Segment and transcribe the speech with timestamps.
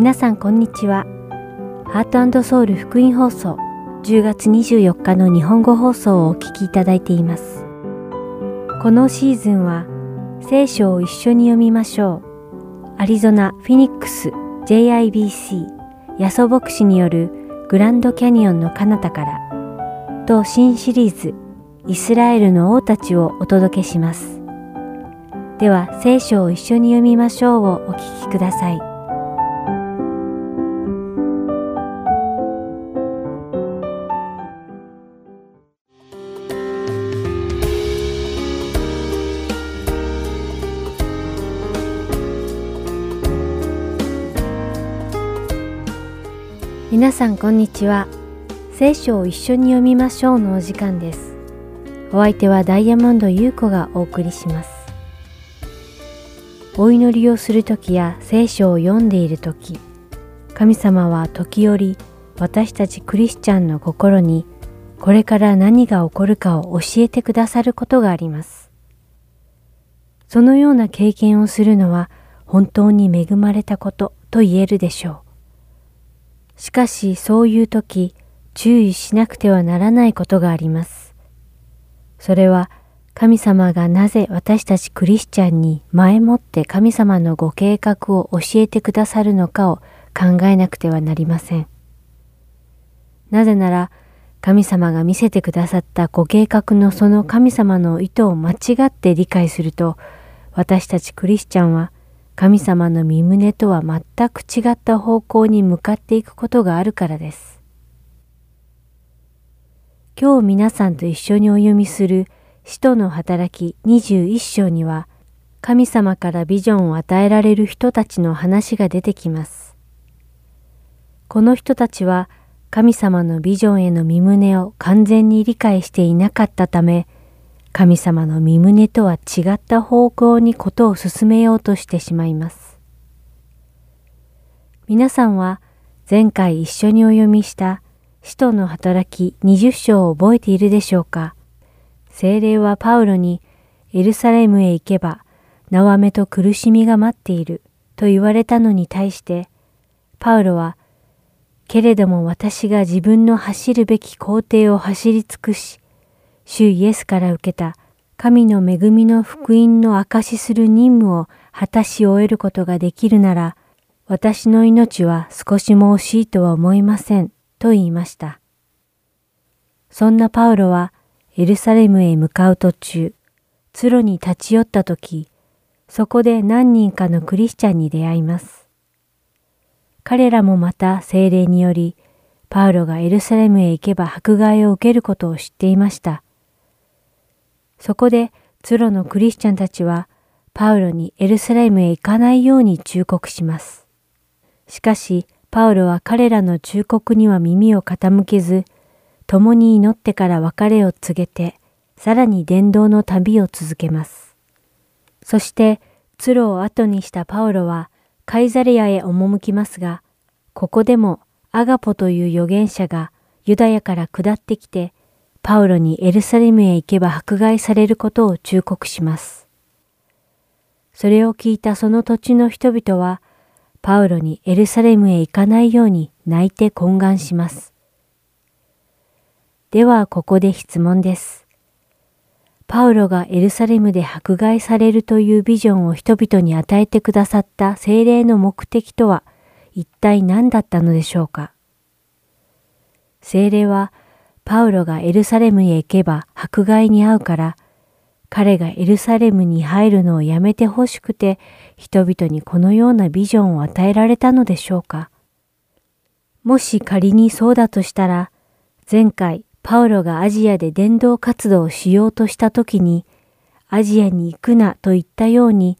[0.00, 1.04] 皆さんこんにちは。
[1.84, 3.58] ハートソウル福音放送
[4.02, 7.66] 10月24日の日本語放送をお聞きいただいています。
[8.80, 9.84] このシーズンは
[10.40, 12.94] 聖書を一緒に読みましょう。
[12.96, 14.30] アリゾナ・フィニックス
[14.64, 15.66] JIBC
[16.18, 17.30] ヤソ牧師による
[17.68, 21.34] グランドキャニオンの彼方からと新シリーズ
[21.86, 24.40] イスラエルの王たちをお届けします。
[25.58, 28.89] では聖書を一緒に読みましょうをお聞きください。
[47.20, 48.08] さんこんにちは。
[48.72, 51.36] 聖書を一緒に読みましょうのお時間です。
[52.12, 54.70] お相手はダイヤモンド優子がお送りします。
[56.78, 59.78] お祈りをするときや聖書を読んでいるとき、
[60.54, 61.98] 神様は時折
[62.38, 64.46] 私たちクリスチャンの心に
[64.98, 68.70] これから何が起こるかを教えてくださることがあります。
[70.26, 72.08] そのような経験をするのは
[72.46, 75.29] 本当に恵まれたことと言えるでしょう。
[76.60, 78.14] しかしそういう時
[78.52, 81.14] 注意しなくてはならないことがあります。
[82.18, 82.70] それは
[83.14, 89.76] 神様がなぜ私たちクリスチャンに前もって神様のご計画を教えてくださるのかを
[90.14, 91.66] 考えなくてはなりません。
[93.30, 93.90] なぜなら
[94.42, 99.96] 神様が見せてくださったご計画のその神様の意図を間違って理解すると
[100.52, 101.90] 私たちクリスチャンは
[102.40, 107.60] 神様の身旨とは全く違った方向に向かっていくことがあるからです。
[110.18, 112.24] 今日皆さんと一緒にお読みする
[112.64, 115.06] 使徒の働き21章には
[115.60, 119.76] 神様からビジョンを与えられる人たちの話が出てきます。
[121.28, 122.30] この人たちは
[122.70, 127.06] 神様のビジョンへの身旨を完全に理解していなかったため
[127.72, 132.78] 神様の身旨とは違った方向にことを進めようとしてしまいます。
[134.88, 135.60] 皆さんは
[136.10, 137.82] 前回一緒にお読みした
[138.22, 141.34] 使徒の働き20章を覚えているでしょうか？
[142.10, 143.40] 精霊はパウロに
[143.92, 145.24] エルサレムへ行けば
[145.70, 147.62] 縄目と苦しみが待っている
[147.94, 149.48] と言われたのに対して
[150.18, 150.76] パウロは
[151.68, 155.78] けれども私が自分の走るべき工程を走り尽くし
[156.52, 157.76] 主イエスから受けた
[158.16, 163.56] 神の恵みの福音の証しする任務を果たし終えることができるなら、
[164.08, 167.30] 私の命は少しも惜しいとは思いません、
[167.60, 168.40] と言いました。
[169.90, 170.92] そんなパウロは
[171.36, 173.14] エルサレムへ向かう途中、
[173.72, 175.28] 通路に立ち寄った時、
[175.86, 178.68] そこで何人かのクリスチャンに出会います。
[180.02, 181.96] 彼らもまた精霊により、
[182.48, 186.24] パウロがエルサレムへ行けば迫害を受けることを知っていました。
[187.80, 188.30] そこで、
[188.62, 190.08] ツロのクリスチャンたちは、
[190.52, 193.86] パウロにエルサレムへ行かないように忠告します。
[194.68, 198.64] しかし、パウロは彼らの忠告には耳を傾けず、
[199.26, 201.58] 共に祈ってから別れを告げて、
[201.96, 204.36] さらに伝道の旅を続けます。
[205.22, 205.80] そして、
[206.18, 207.90] ツロを後にしたパウロは、
[208.26, 210.02] カイザレアへ赴きますが、
[210.52, 211.20] ここでも
[211.50, 213.10] アガポという預言者が
[213.44, 214.92] ユダヤから下ってきて、
[215.42, 219.48] パウロにエルサレムへ行けば迫害されることを忠告します。
[220.92, 223.22] それを聞いたその土地の人々は、
[223.82, 227.72] パウロにエルサレムへ行かないように泣いて懇願します。
[229.70, 231.46] ではここで質問です。
[232.66, 239.24] パウロがエルサレムで迫害されるというビジョンを人々に与えてくださった精霊の目的とは
[239.72, 241.52] 一体何だったのでしょうか
[243.20, 243.92] 精霊は
[244.50, 247.56] パウロがエルサレムへ行けば迫害に遭うから、
[248.30, 251.38] 彼がエルサレムに入るのをやめてほしくて、
[251.76, 255.08] 人々にこのようなビジョンを与えられたのでしょうか。
[256.42, 258.32] もし仮にそうだとしたら、
[258.90, 263.06] 前回パウロがアジアで伝道活動をしようとした時に、
[263.68, 265.78] アジアに行くなと言ったように、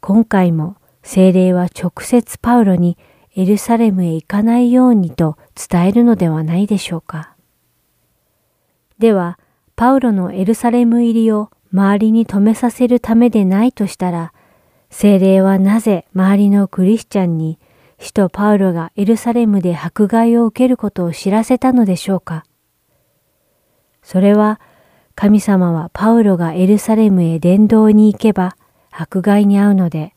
[0.00, 2.98] 今回も精霊は直接パウロに
[3.34, 7.35] エルサレムへ行かないようにと伝えるのではないでしょうか。
[8.98, 9.38] では、
[9.74, 14.32] パウロのエルサレム入りを周りに止めさせるためでないとしたら、
[14.90, 17.58] 精霊はなぜ周りのクリスチャンに
[17.98, 22.44] 使徒パウロがエルサレムで迫害を受けることを知らせたのでしょうか
[24.02, 24.60] それは
[25.14, 28.56] 神様はパウロがエルサレムへ伝道に行けば
[28.90, 30.14] 迫害に遭うので、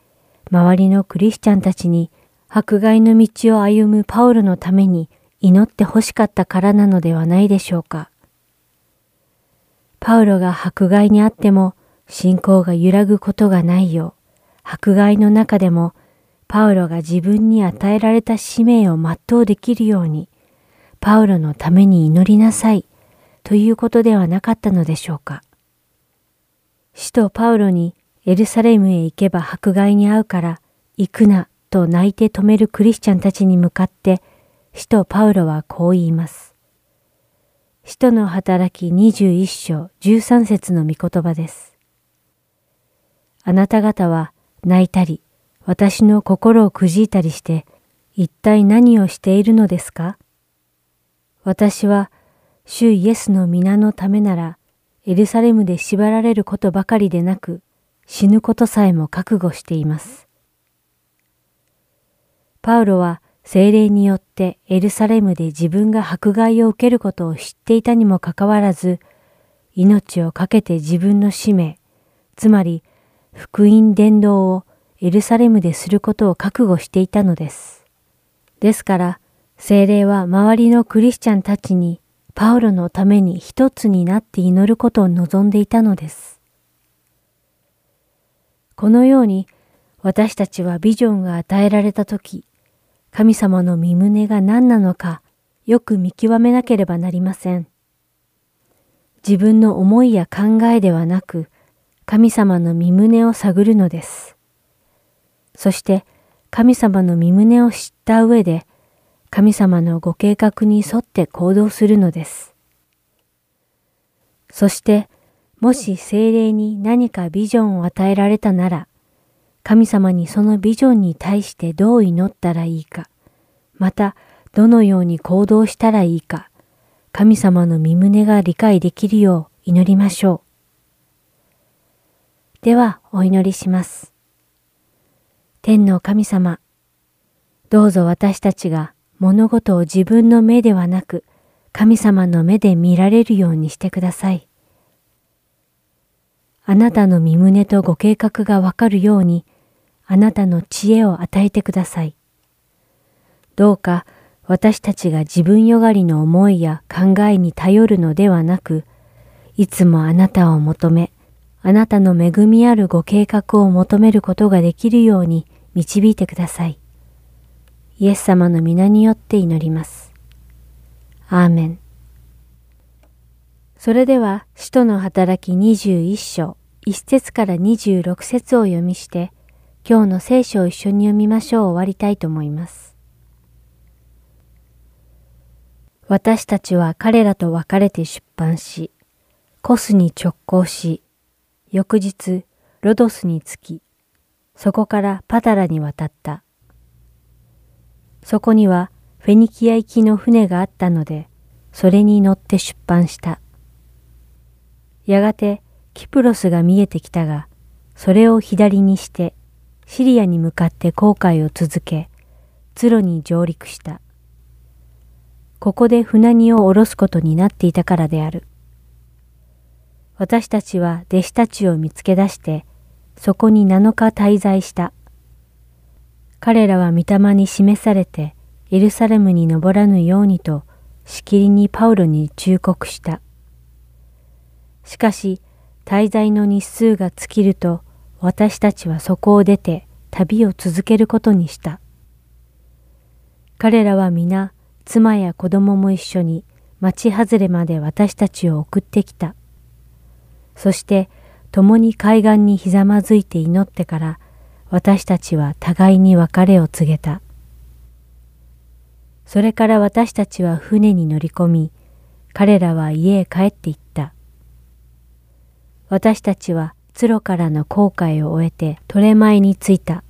[0.51, 2.11] 周りのクリスチャンたちに
[2.47, 5.09] 迫害の道を歩むパウロのために
[5.39, 8.08] 祈って欲しかったからなのではないでしょうか。
[9.99, 11.75] パウロが迫害にあっても
[12.07, 15.93] 信仰が揺らぐことがないよう、迫害の中でも
[16.47, 20.29] パウロが自分に与えられた使命を全うできるように、
[20.99, 22.85] パウロのために祈りなさい
[23.43, 25.43] ということではなかったのでしょうか。
[26.93, 27.95] 使徒パウロに
[28.25, 30.61] エルサレムへ行けば迫害に遭うから
[30.97, 34.21] 行くなと泣いて止めるクリスチャンたちに向かって
[34.73, 36.48] 使徒パウロはこう言います。
[37.85, 41.75] 使徒の働き21章13節の御言葉です。
[43.43, 44.31] あなた方は
[44.63, 45.21] 泣いたり、
[45.65, 47.65] 私の心をくじいたりして、
[48.13, 50.17] 一体何をしているのですか？
[51.43, 52.11] 私は、
[52.65, 54.57] 主イエスの皆のためなら、
[55.05, 57.61] エルサレムで縛られることばかりでなく、
[58.05, 60.27] 死ぬことさえも覚悟しています。
[62.61, 68.99] パウロは精霊によってエルサレムで自分が迫害を受けることを知っていたにもかかわらず、
[69.73, 71.79] 命を懸けて自分の使命、
[72.35, 72.83] つまり
[73.33, 74.65] 福音伝道を
[75.01, 77.85] エルサレムですることを覚悟していたのです。
[78.59, 79.19] ですから、
[79.57, 82.01] 精霊は周りのクリスチャンたちに
[82.35, 86.39] パウロのために一つになって祈ることを望んでいたのです。
[88.75, 89.47] このように
[90.01, 92.45] 私たちはビジョンが与えられたとき、
[93.11, 95.21] 神様の身旨が何なのか
[95.65, 97.67] よく見極めなければなりません。
[99.27, 101.49] 自分の思いや考えではなく、
[102.05, 104.35] 神様の身旨を探るのです。
[105.55, 106.05] そして
[106.49, 108.65] 神様の身旨を知った上で
[109.29, 112.55] 神様のご計画に沿って行動するのです。
[114.49, 115.07] そして
[115.59, 118.87] もし精霊に何かビジョンを与えられたなら
[119.63, 123.09] 神様にそのビジョンに対してどう祈ったらいいか、
[123.77, 124.15] また
[124.53, 126.49] どのように行動したらいいか、
[127.11, 130.41] 神様の身旨が理解できるよう祈りましょ
[132.61, 132.65] う。
[132.65, 134.13] ではお祈りします。
[135.61, 136.59] 天の神様、
[137.69, 141.23] どうぞ私たちが物事を自分の目ではなく、
[141.71, 144.48] 神様の目で見られるようにしてください。
[146.69, 149.43] あなたの身旨とご計画がわかるように、
[150.05, 152.15] あなたの知恵を与えてください。
[153.55, 154.05] どうか
[154.45, 158.83] 私たちが自分よがりの思いや考えに頼るのではなく、
[159.57, 161.11] いつもあなたを求め、
[161.63, 166.77] あなたの恵みあるご計画を求めることができるように導いてください。
[167.97, 170.13] イエス様の皆によって祈ります。
[171.29, 171.79] アーメン。
[173.79, 176.58] それでは、使徒の働き21章、
[176.89, 179.31] 1節から26節を読みして、
[179.87, 182.95] 今日の聖書を一緒に読みましょう終わりたいと思います。
[186.07, 188.91] 私たちは彼らと別れて出版し、
[189.61, 191.03] コスに直行し、
[191.69, 192.45] 翌日、
[192.81, 193.81] ロドスに着き、
[194.55, 196.43] そこからパタラに渡った。
[198.23, 198.89] そこには
[199.19, 201.29] フェニキア行きの船があったので、
[201.71, 203.39] それに乗って出版した。
[205.05, 205.61] やがて
[205.93, 207.47] キプロスが見えてきたが、
[207.95, 209.33] それを左にして、
[209.85, 212.09] シリアに向かって航海を続け、
[212.75, 214.01] ツロに上陸した。
[215.59, 218.45] ここで船荷を下ろすことになっていたからである。
[220.17, 222.65] 私たちは弟子たちを見つけ出して、
[223.17, 224.93] そこに7日滞在した。
[226.39, 228.35] 彼らは御霊に示されて、
[228.71, 230.63] エルサレムに登らぬようにと、
[231.03, 233.19] しきりにパウロに忠告した。
[234.85, 235.41] しかし、
[235.89, 237.81] 滞在の日数が尽きると、
[238.19, 241.79] 私たちはそこを出て旅を続けることにした。
[243.57, 244.53] 彼らは皆、
[244.85, 246.45] 妻や子供も一緒に
[246.79, 249.33] 町外れまで私たちを送ってきた。
[250.55, 251.09] そして
[251.51, 254.19] 共に海岸にひざまずいて祈ってから
[254.69, 257.19] 私たちは互いに別れを告げた。
[259.25, 261.71] それから私たちは船に乗り込み、
[262.31, 263.88] 彼らは家へ帰って行った。
[265.89, 270.03] 私たちはツロからの航海を終えてトレマイに着いた。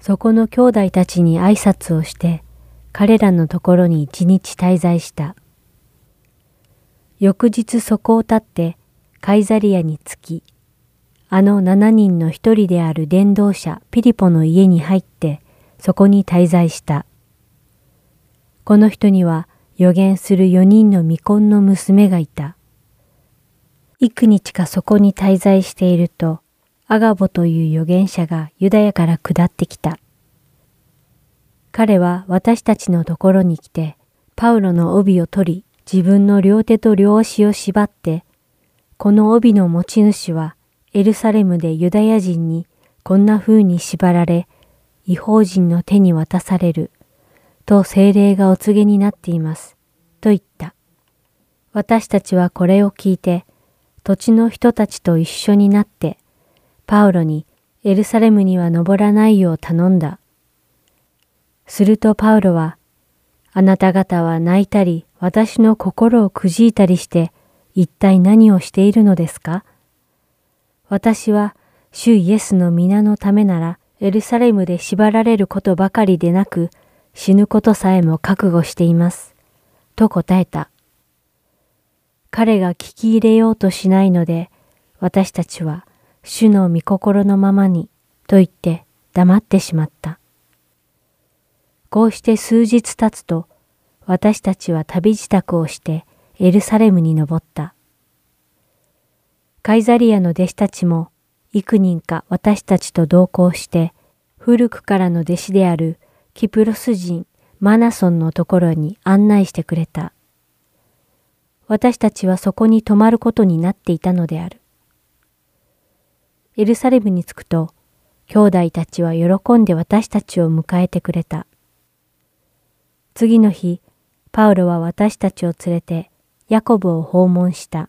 [0.00, 2.44] そこの兄弟たちに挨拶をして、
[2.92, 5.34] 彼らのところに一日滞在した。
[7.18, 8.76] 翌日そこを立って
[9.20, 10.44] カイザリアに着き、
[11.28, 15.40] あの七人の一人である伝道者ピリポの家に入って
[15.78, 17.06] そこに滞在した。
[18.64, 22.56] この人には予言する四人の未婚の娘がいた。
[24.04, 26.40] 幾日かそこに滞在していると、
[26.88, 29.96] アガボという預言者がユダヤから下ってきた。
[31.70, 33.96] 彼は私たちのところに来て、
[34.34, 38.24] パウロの帯を取り、自分の両手と両足を縛って、
[38.96, 40.56] この帯の持ち主は
[40.92, 42.66] エルサレムでユダヤ人に
[43.04, 44.48] こんな風に縛られ、
[45.06, 46.90] 違法人の手に渡される、
[47.66, 49.76] と精霊がお告げになっています、
[50.20, 50.74] と言った。
[51.72, 53.46] 私たちはこれを聞いて、
[54.04, 56.18] 土地の人たちと一緒になって、
[56.86, 57.46] パウロに
[57.84, 60.18] エルサレムには登らないよう頼んだ。
[61.66, 62.76] するとパウロは、
[63.52, 67.32] あなた方は泣いたり、私の心をくじいたりして、
[67.74, 69.64] 一体何をしているのですか？
[70.88, 71.54] 私は、
[71.92, 76.70] 主イエスの皆のためなら、エルサレムで縛られることばかりでなく、
[77.14, 79.36] 死ぬことさえも覚悟しています。
[79.94, 80.70] と答えた。
[82.32, 84.50] 彼が聞き入れようとしないので、
[85.00, 85.86] 私たちは
[86.24, 87.90] 主の御心のままに
[88.26, 90.18] と言って黙ってしまった。
[91.90, 93.48] こうして数日経つと、
[94.06, 96.06] 私たちは旅支度をして
[96.38, 97.74] エルサレムに登った。
[99.60, 101.10] カイザリアの弟子たちも
[101.52, 103.92] 幾人か私たちと同行して、
[104.38, 106.00] 古くからの弟子である
[106.32, 107.26] キプロス人
[107.60, 110.14] マナソンのところに案内してくれた。
[111.72, 114.60] 私たちはそこに泊まることになっていたのである。
[116.58, 117.72] エルサレムに着くと、
[118.26, 121.46] 兄弟たちは喜んで私たちを迎えてくれた。
[123.14, 123.80] 次の日、
[124.32, 126.10] パウロは私たちを連れて
[126.50, 127.88] ヤコブを訪問した。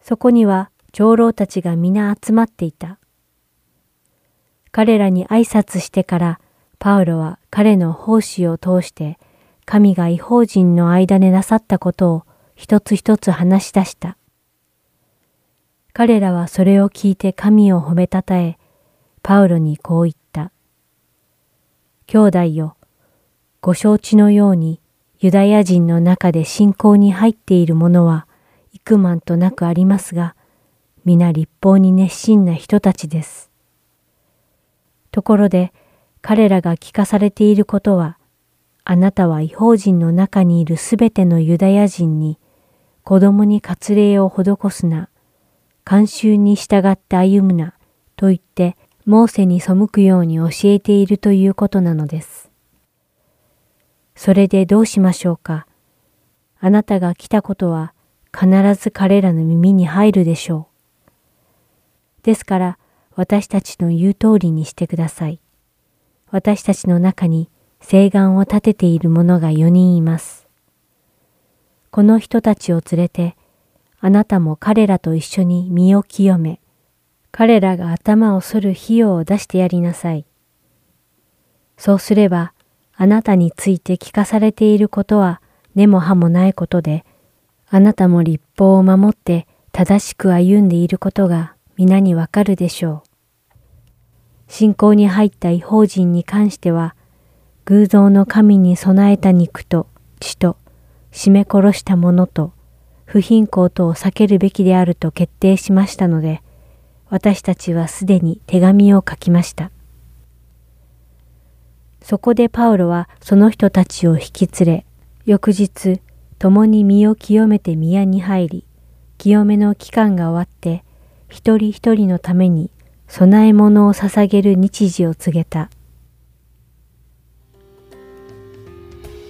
[0.00, 3.00] そこには長老たちが皆集まっていた。
[4.70, 6.40] 彼らに挨拶してから
[6.78, 9.18] パウロは彼の奉仕を通して
[9.64, 14.16] 神が違法人の間でなさったことを一つ一つ話し出した。
[15.92, 18.58] 彼らはそれを聞いて神を褒めたたえ、
[19.22, 20.50] パウロにこう言った。
[22.06, 22.76] 兄弟よ、
[23.60, 24.80] ご承知のように
[25.18, 28.26] ユダヤ人の中で信仰に入っている者は
[28.72, 30.34] 幾万となくありますが、
[31.04, 33.50] 皆立法に熱心な人たちです。
[35.10, 35.72] ところで、
[36.20, 38.18] 彼らが聞かされていることは、
[38.84, 42.38] あなたは違法人の中にいるすべてのユダヤ人に、
[43.02, 45.08] 子供に割礼を施すな、
[45.84, 47.74] 慣習に従って歩むな、
[48.16, 48.76] と言って、
[49.06, 52.50] モーセに背くように教えているということなのです。
[54.14, 55.66] それでどうしましょうか。
[56.60, 57.92] あなたが来たことは
[58.32, 60.68] 必ず彼らの耳に入るでしょ
[62.22, 62.22] う。
[62.22, 62.78] ですから
[63.14, 65.40] 私たちの言う通りにしてください。
[66.30, 67.50] 私たちの中に
[67.86, 70.48] 誓願を立てている者が4人います。
[71.90, 73.36] この人たちを連れて
[74.00, 76.60] あなたも彼らと一緒に身を清め、
[77.30, 80.24] 彼らが頭を剃る費用を出してやりなさい。
[81.76, 82.54] そうすれば、
[82.94, 85.42] あなたについて聞かされていることは
[85.74, 87.04] 根も葉もないことで、
[87.68, 93.08] あなたも立法を守って正しく歩んでいることが皆にわかるでしょう。
[94.48, 96.96] 信仰に入った違法人に関しては、
[97.66, 99.86] 偶像の神に備えた肉と
[100.20, 100.58] 血と
[101.12, 102.52] 締め殺したものと
[103.06, 106.42] 不貧困等を避けるべきであると決定しましたので、
[107.08, 109.70] 私たちはすでに手紙を書きました。
[112.02, 114.86] そこでパウロはその人たちを引き連れ、
[115.24, 116.00] 翌日、
[116.38, 118.64] 共に身を清めて宮に入り、
[119.16, 120.84] 清めの期間が終わって、
[121.28, 122.70] 一人一人のために
[123.08, 125.70] 供え物を捧げる日時を告げた。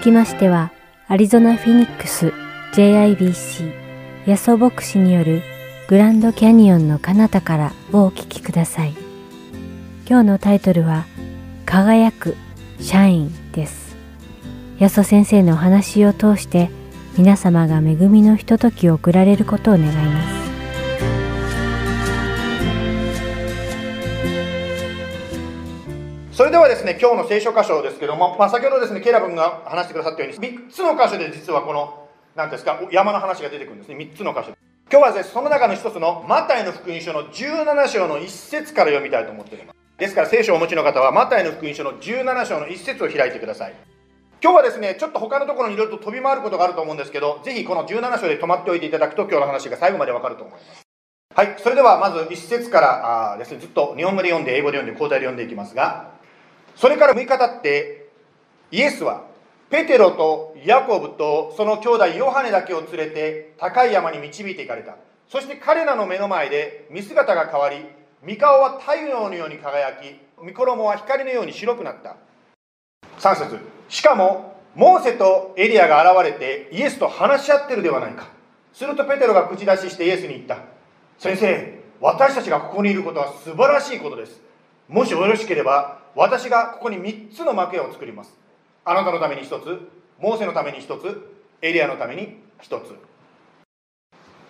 [0.00, 0.72] きましては、
[1.08, 2.32] アリゾナ・フィニックス
[2.72, 3.72] JIBC
[4.26, 5.42] ヤソ牧師による
[5.88, 8.94] グランドキャニオンの彼方からをお聞きください。
[10.08, 11.04] 今日のタイトルは、
[11.66, 12.36] 輝く
[12.80, 13.94] シャインです。
[14.78, 16.70] ヤソ先生のお話を通して
[17.18, 20.39] 皆様が恵みのひとときを送られることを願います。
[26.50, 34.56] れではですね、今日の聖書箇所ですけども、まあ、先ほどですね、ケラブンが話してくださったように、3つの箇所で実はこの、何ですか、山の話が出てくるんですね、3つの箇所。
[34.90, 39.78] 今日はですね、その中の一つのマタイの福音書の17章の1節から読みたいと思っております。
[39.96, 43.74] ですから聖書をお持ちの方は、マタイの福音書の17章の1節を開いてください。
[44.42, 50.82] 今日はですね、ちょっと他のところにいろいろと飛び回ることがあると思うんですけど、ぜひこの17章で止まっておいていただくと、今日の話が最後までわかると思います。
[51.32, 56.18] はい、それではまず1節からあですね、ずっと日本語で読んで、英語で読んで、交代で読んでいきますが、
[56.80, 58.08] それから6日経って
[58.70, 59.26] イエスは
[59.68, 64.96] ペテロとヤコブとその兄弟ヨハネだけを連れて高い山に導いていかれた。
[65.28, 67.84] そして彼らの目の前で見姿が変わり
[68.22, 72.16] 三顔は太陽のように輝き御衣は光のように白くなった。
[73.18, 73.58] 3節
[73.90, 78.30] しかもモーセとエリアが現れてイエスと話し合ってるではないか。
[78.72, 80.60] するとペテロが口出ししてイエスに言った。
[81.18, 84.48] 先生私たちがここにいることは素晴らしいことです。
[84.90, 88.36] もしよろしければ私がここに3つの幕屋を作ります。
[88.84, 91.30] あなたのために1つモーセのために1つ
[91.62, 92.96] エリアのために1つ。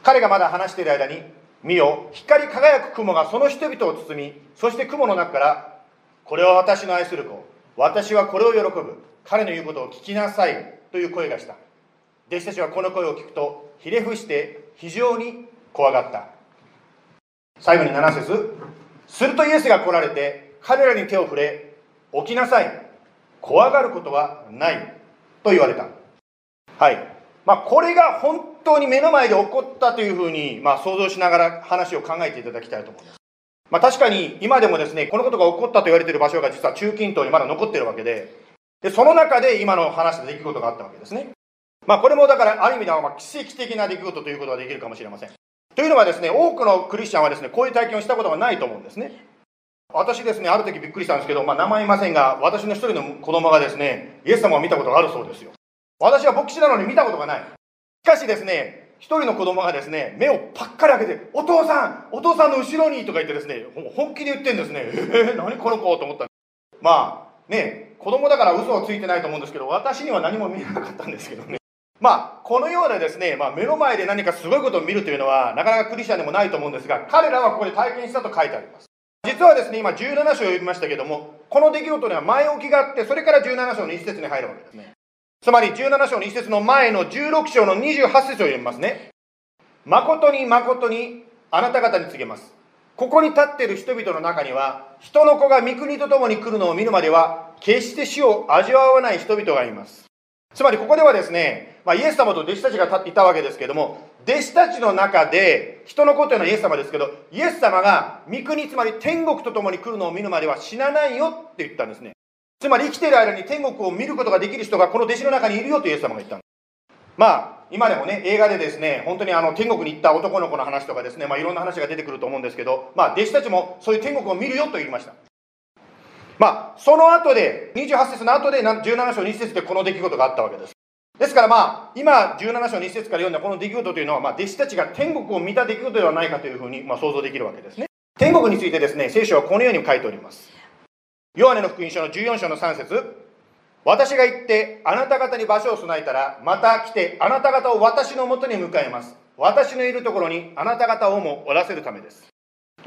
[0.03, 1.23] 彼がまだ話している間に
[1.63, 5.79] 見よ光り輝く雲がその人々を包みそして雲の中から
[6.25, 7.45] これは私の愛する子
[7.77, 11.57] 私はこれを喜ぶ彼の言うことを聞きなさいという声がした。
[12.29, 16.29] 弟子たちはこの声を聞くとひれ伏して非常に怖がった。
[17.59, 18.55] 最後に7節
[19.11, 21.75] するとイエスが来られて彼らに手を触れ
[22.13, 22.87] 起きなさい。
[23.41, 24.95] 怖がることはない。
[25.43, 25.89] と言われた。
[26.79, 26.97] はい。
[27.45, 33.17] まあこれが本当に目の前で起こったというふうに、まあ、想像しながら話を考えていただきたいと思います。
[33.71, 38.35] まあ、確かに今でもですねこのことが起こったと言われている場所が実は中近東にまだ残っているわけで
[38.83, 41.31] でその中で今の話した出来事があったわけですね。
[41.87, 45.40] まあこれもだからある意味ではま奇跡的な出来事ということができるかもしれません。
[45.75, 49.31] というのはですね多くのクリスチャンはですねこういう体験をしたことがないと思うんですね
[49.93, 55.51] 私ですね、ある時びっくりしたんですけど、まあ、名前言いませんが、私の一人の子供がですね、イエス様を見たことがあるそうですよ。
[55.99, 57.41] 私は牧師なのに見たことがない。
[57.41, 64.83] しかしですね、一人の子供がですね、目をパッカリ開けて、お父さんお父さんの後ろにとか言ってですね、本気で言ってんですね。
[64.85, 66.27] えー、何この子と思った。
[66.81, 71.60] まあ、ね、子供だから嘘はついてないと思うんですけど、私には何も見えなかったんですけどね。
[72.01, 78.87] まあ、このようなですね、まあ、目の前で何かすごいことを見るというのは、なかなかクリスチャンでもないと思うんですが、彼らはここで体験したと書いてあります。
[79.27, 84.93] 実はですね、今17章を読みましたけども、この出来事には前置きがあって、それから17章の一節に入るわけですね。
[85.43, 89.11] つまり17章の一節の前の16章の28節を読みますね。
[89.85, 92.55] 誠に誠にあなた方に告げます。
[92.97, 100.05] ここに立っている人々の中には、人の子が御国と共に来るのを見るまでは、決して死を味わわない人々がいます。
[100.55, 112.13] つまりここではですね、まあ、イエス様と弟子たちがいたわけですけども、弟子たちの中で、人の子というのはイエス様ですけど、イエス様が御国、つまり天国と共に来るのを見るまでは死なないよって言ったんですね。
[112.61, 116.51] つまり生きている間に天国を見ることができる人がこの弟子の中にいるよとイエス様が言ったんです。
[117.17, 125.15] まあ、今でもね、映画でですね、本当にあの天国に行った男の子の話とかですね、まあ、いろんな話が出てくると思うんですけど、まあ、弟子たちもそういう天国を見るよと言いました。
[126.39, 130.73] まあ、その後で、28節の後で17章2節でこの出来事があったわけです。
[131.21, 137.89] ですからまあ、今、17章2節から読んだこの出来事というのは、まあ、弟子たちが天国を見た出来事ではないかというふうに、まあ、想像できるわけですね。
[138.19, 140.49] 天国についてですね、聖書はこのように書いております。
[141.37, 143.17] ヨハネの福音書の14章の3節
[143.85, 149.15] 私が行ってあなた方に場所を備えたら、また来てあなた方を私のもとに迎えます。
[149.37, 152.29] 私のいるところにあなた方をもおらせるためです。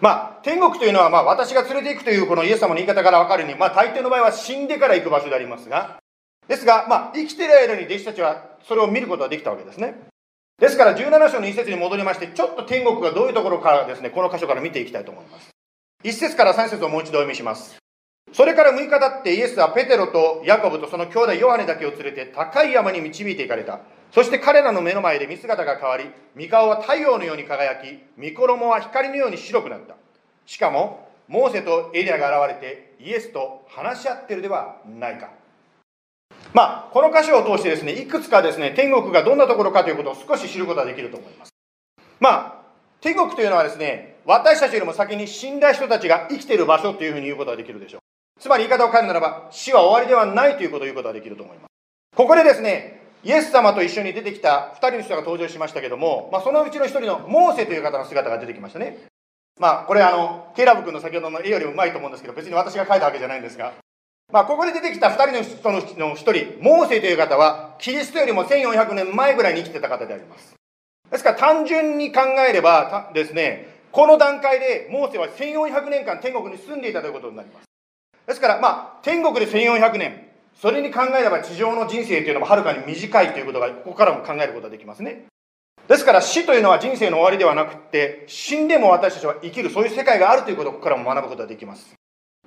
[0.01, 6.01] まあ、天国というのは、まあ、私が連れて行くというこのイエス様の言い方から分かるように、まあ、大抵の場合は死んでから行く場所でありますが、
[6.47, 9.95] ですが、まあ、生きてる間に弟子たちはそれを見ることができたわけですね。
[10.59, 15.49] ですから17章の一節に戻りまして、ちょっと天国がどういうところからですね、この箇所から見ていきたいと思います。
[16.03, 17.77] 一節から三節をもう一度読みします。
[18.33, 23.81] それから6日経ってイエスはペテロとヤコブとその兄弟ヨハネだけを連れて高い山に導いていかれた。
[24.11, 26.05] そして彼らの目の前で見姿が変わり、
[26.39, 29.95] 御顔は太陽のように輝き、御衣は光のように白くなった。
[30.45, 35.29] しかも、モーセとエリアが現れてイエスと話し合ってるではないか。
[36.53, 41.53] まあ、この箇所を通してですね、いくつかですね、天国がどんなところかということを少し知ることができると思います。
[42.19, 42.63] まあ、
[43.01, 48.01] 天国というのはですね、私たちよりも先に死んだ人たちが生きている場所というふうに言うことができるでしょう。
[48.39, 51.67] つまり言い方を変えるならば、死は終わりではないということを言うことができると思います。
[52.15, 59.07] ここでですね、イエス様と一緒に出てきた2人の人が登場しましたけども、まあ、そのうちの1人のモーセという方の姿が出てきましたね。
[59.59, 63.73] まあ、これあの、ケイラブ君の先ほどの絵よりもうまいと思うんですけど、別に私が描いたわけじゃないんですが、
[64.33, 70.55] まあ、ここで出てきた2人の人の1人、モーセという方は、キリストよりも1400年前ぐらいに生きてた方であります。
[71.11, 77.65] ですから単純に考えればですね、この段階でモーセは1400年間天国に住んでいたということになります。
[78.25, 80.27] ですから、まあ、天国で1400年、
[80.59, 85.25] それに考えれば地上の人生というのもはるかに短いということが、ここからも考えることができますね。
[85.87, 91.93] ですから死というのは人生の終わりではなくて、死んでも私たちは生きる、そういう世界があるということをここからも学ぶことができます。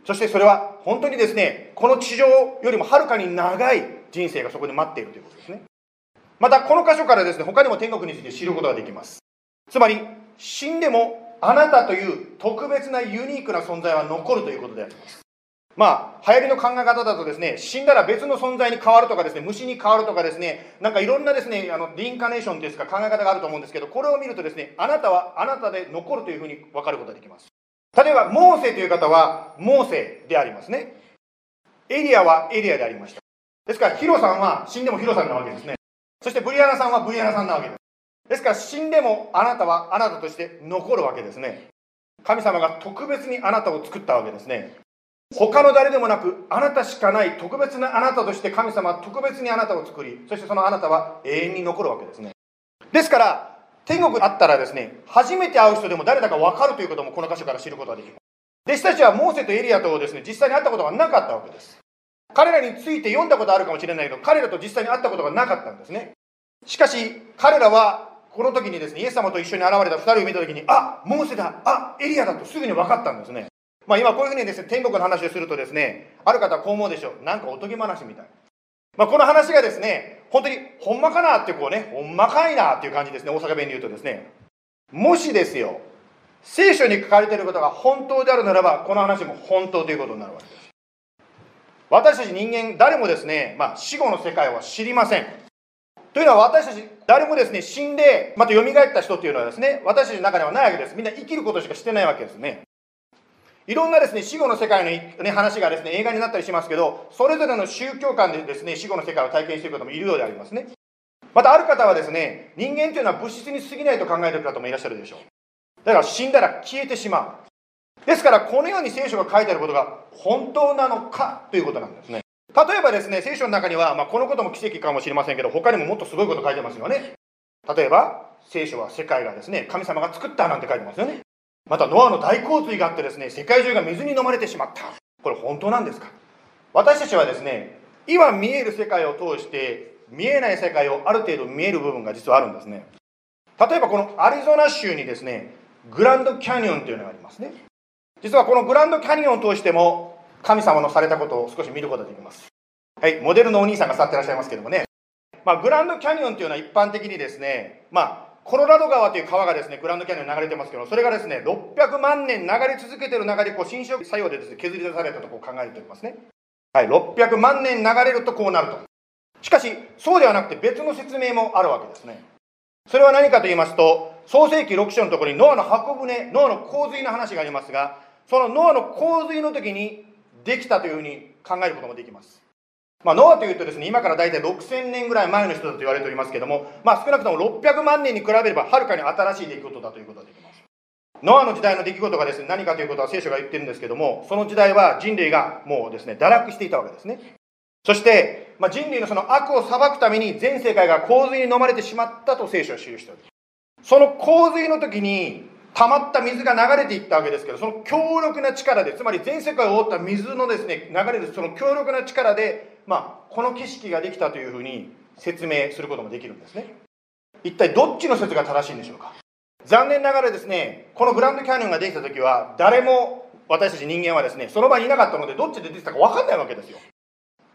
[0.06, 5.62] そしてそれは本当にですね、この地上よりもはるかに長い人生がそこに待っているということですね。
[6.38, 9.18] またこの箇所からですね、他にも天国について知ることができます。
[9.68, 9.98] つまり、
[10.38, 15.20] 死んでもあなたという特別なユニークな存在は残るということであります。
[15.74, 27.55] まあ、流行りの考え方だとですね、死んだら別の存在に変わるとかですね、虫に変わるとかですね、なんかいろんなですね、あの、リンカネーションですか考え方があると思うんですけど、これを見るとですね、あなたはあなたで残るというふうに分かることができます。
[27.96, 30.94] 例えば、モーセという方は、モーセでありますね。
[31.88, 33.20] エリアはエリアでありました。
[33.66, 35.76] ですから、ヒロさんは死んでもヒロさんなわけですね。
[36.22, 37.78] そしてブリアナさんはブリアナさんなわけです。
[38.28, 41.68] ですから死んでもあなたはあなたとして残るわけですね。
[42.24, 44.74] 神様が特別にあなたを作ったわけですね。
[45.35, 52.30] 他の誰でもなくあなたしかない特別なあなたとして神様は特別にあなたを作りそしてそのあなたは永遠に残るわけですね
[52.92, 53.55] ですから
[53.87, 58.16] 天国あったらですね初めて会う人でも誰だか分かるということもこの箇所から知ることができる
[58.68, 61.79] 弟子たちはモーセとエリアとですね実際に会ったことがなかったわけです。
[62.35, 66.12] 彼らについて読んだことあるかもしれないけど彼らと実際に会ったことがなかったんですね。
[66.66, 73.46] しかし彼らはこの時にですねイエス様と一緒に現れた2人を見た時にあモーセだあエリアだとすぐに分かったんですね。
[73.87, 77.25] まあ今こういうふうにですね天国の話をするとですねある方はこう思うでしょう。
[77.25, 78.27] なんかおとぎ話みたい。
[78.99, 84.30] まあ、この話がですね本当にほんまかなってこうねほんまかいなっていう感じですね大阪弁で言うとですね。
[84.92, 85.80] もしですよ
[86.42, 90.66] 聖書に書かれていることが本当であるならばこの話も本当ということになるわけです。
[91.88, 95.26] 私たち人間誰もですね、まあ、死後の世界は知りません。
[96.12, 100.96] というのは私たち誰もですね死んでまた蘇った人っていうのはですね私たちの中ではないわけです。
[100.96, 102.65] みんな生きることしかしてないわけですね。
[103.66, 110.68] いろんなですね死後の世界の、ね、話がですね映画になったりしますけどそれぞれの宗教観でですね死後の世界を体験している方もいるようでありますね
[111.35, 115.20] またある方はですね人間というのは物質に過ぎないと考えている方もいらっしゃるでしょう
[115.85, 117.40] だから死んだら消えてしま
[118.05, 122.22] うですからこのように聖書が書いてあることが本当なのかということなんですね
[122.57, 127.12] 例えばですね、聖書の中には、まあ、このことも奇跡かもしれませんけど、他にももっとすごいこと書いてますよね。
[127.76, 131.25] 例えば、聖書は世界がですね、神様が作ったなんて書いてますよね。
[131.68, 134.85] また、ノアの大洪水があってですね、世界中が水に飲まれてしまった。
[135.22, 136.09] これ本当なんですか？
[136.72, 142.87] 私たちはですね、今見える世界を通して、見えない世界をある程度見える部分が実はあるんですね。
[143.59, 145.55] 例えばこのアリゾナ州にですね、
[145.90, 147.52] グランドキャニオンというのがありますね。
[148.22, 152.46] 実はこのグランドキャニオンを通しても、神様のされたことを少し見ることができます。
[153.00, 154.85] はい、モデルのお兄さんが座ってらっしゃいますけどもね。
[155.44, 166.14] まあ、グランドキャニオンというのは一般的にですね、まあ、コロラド川という川がですね、グランドキャニオンに流れてますけど、それがですね、600万年流れ続けてる中で、こう、侵食作用でですね、削り出されたとこう考えておりますね。
[166.72, 168.78] はい、600万年流れるとこうなると。
[169.42, 172.22] しかし、そうではなくて別の説明もあるわけですね。
[172.88, 177.98] それは何かと言いますと、創世紀6章のところにノアの箱舟、ノアの洪水の話がありますが、
[178.30, 180.04] そのノアの洪水の時に
[180.44, 182.45] できたというふうに考えることもできます。
[183.06, 190.64] まあ、ノアというとですね、今から大体6000年ぐらい前の人だと言われておりますけども、まあ、少なくとも600万年に比べればはるかに新しい出来事だということができます。
[191.22, 197.20] ノアの時代の出来事がですね、何かということは聖書が言ってるんですけども、その時代は人類がもうですね、堕落していたわけですね。
[197.84, 203.16] そして、まあ、人類のその悪を裁くために全世界が洪水に飲まれてしまったと聖書は記しておりま
[203.84, 203.88] す。
[203.88, 216.75] その洪水の時に溜まった水が流れていったわけですけど、その強力な力で、つまり全世界を覆った水のですね、流れるその強力な力で、まあ、この景色ができたというふうに説明することもできるんですね。
[217.42, 219.12] 一体どっちの説が正しいんでしょうか
[219.64, 226.79] 残念ながらですね、このグランドキャニオンができた時は、誰も私たち人間はですね、その場にいなかったので、どっちで出てたか分かんないわけですよ。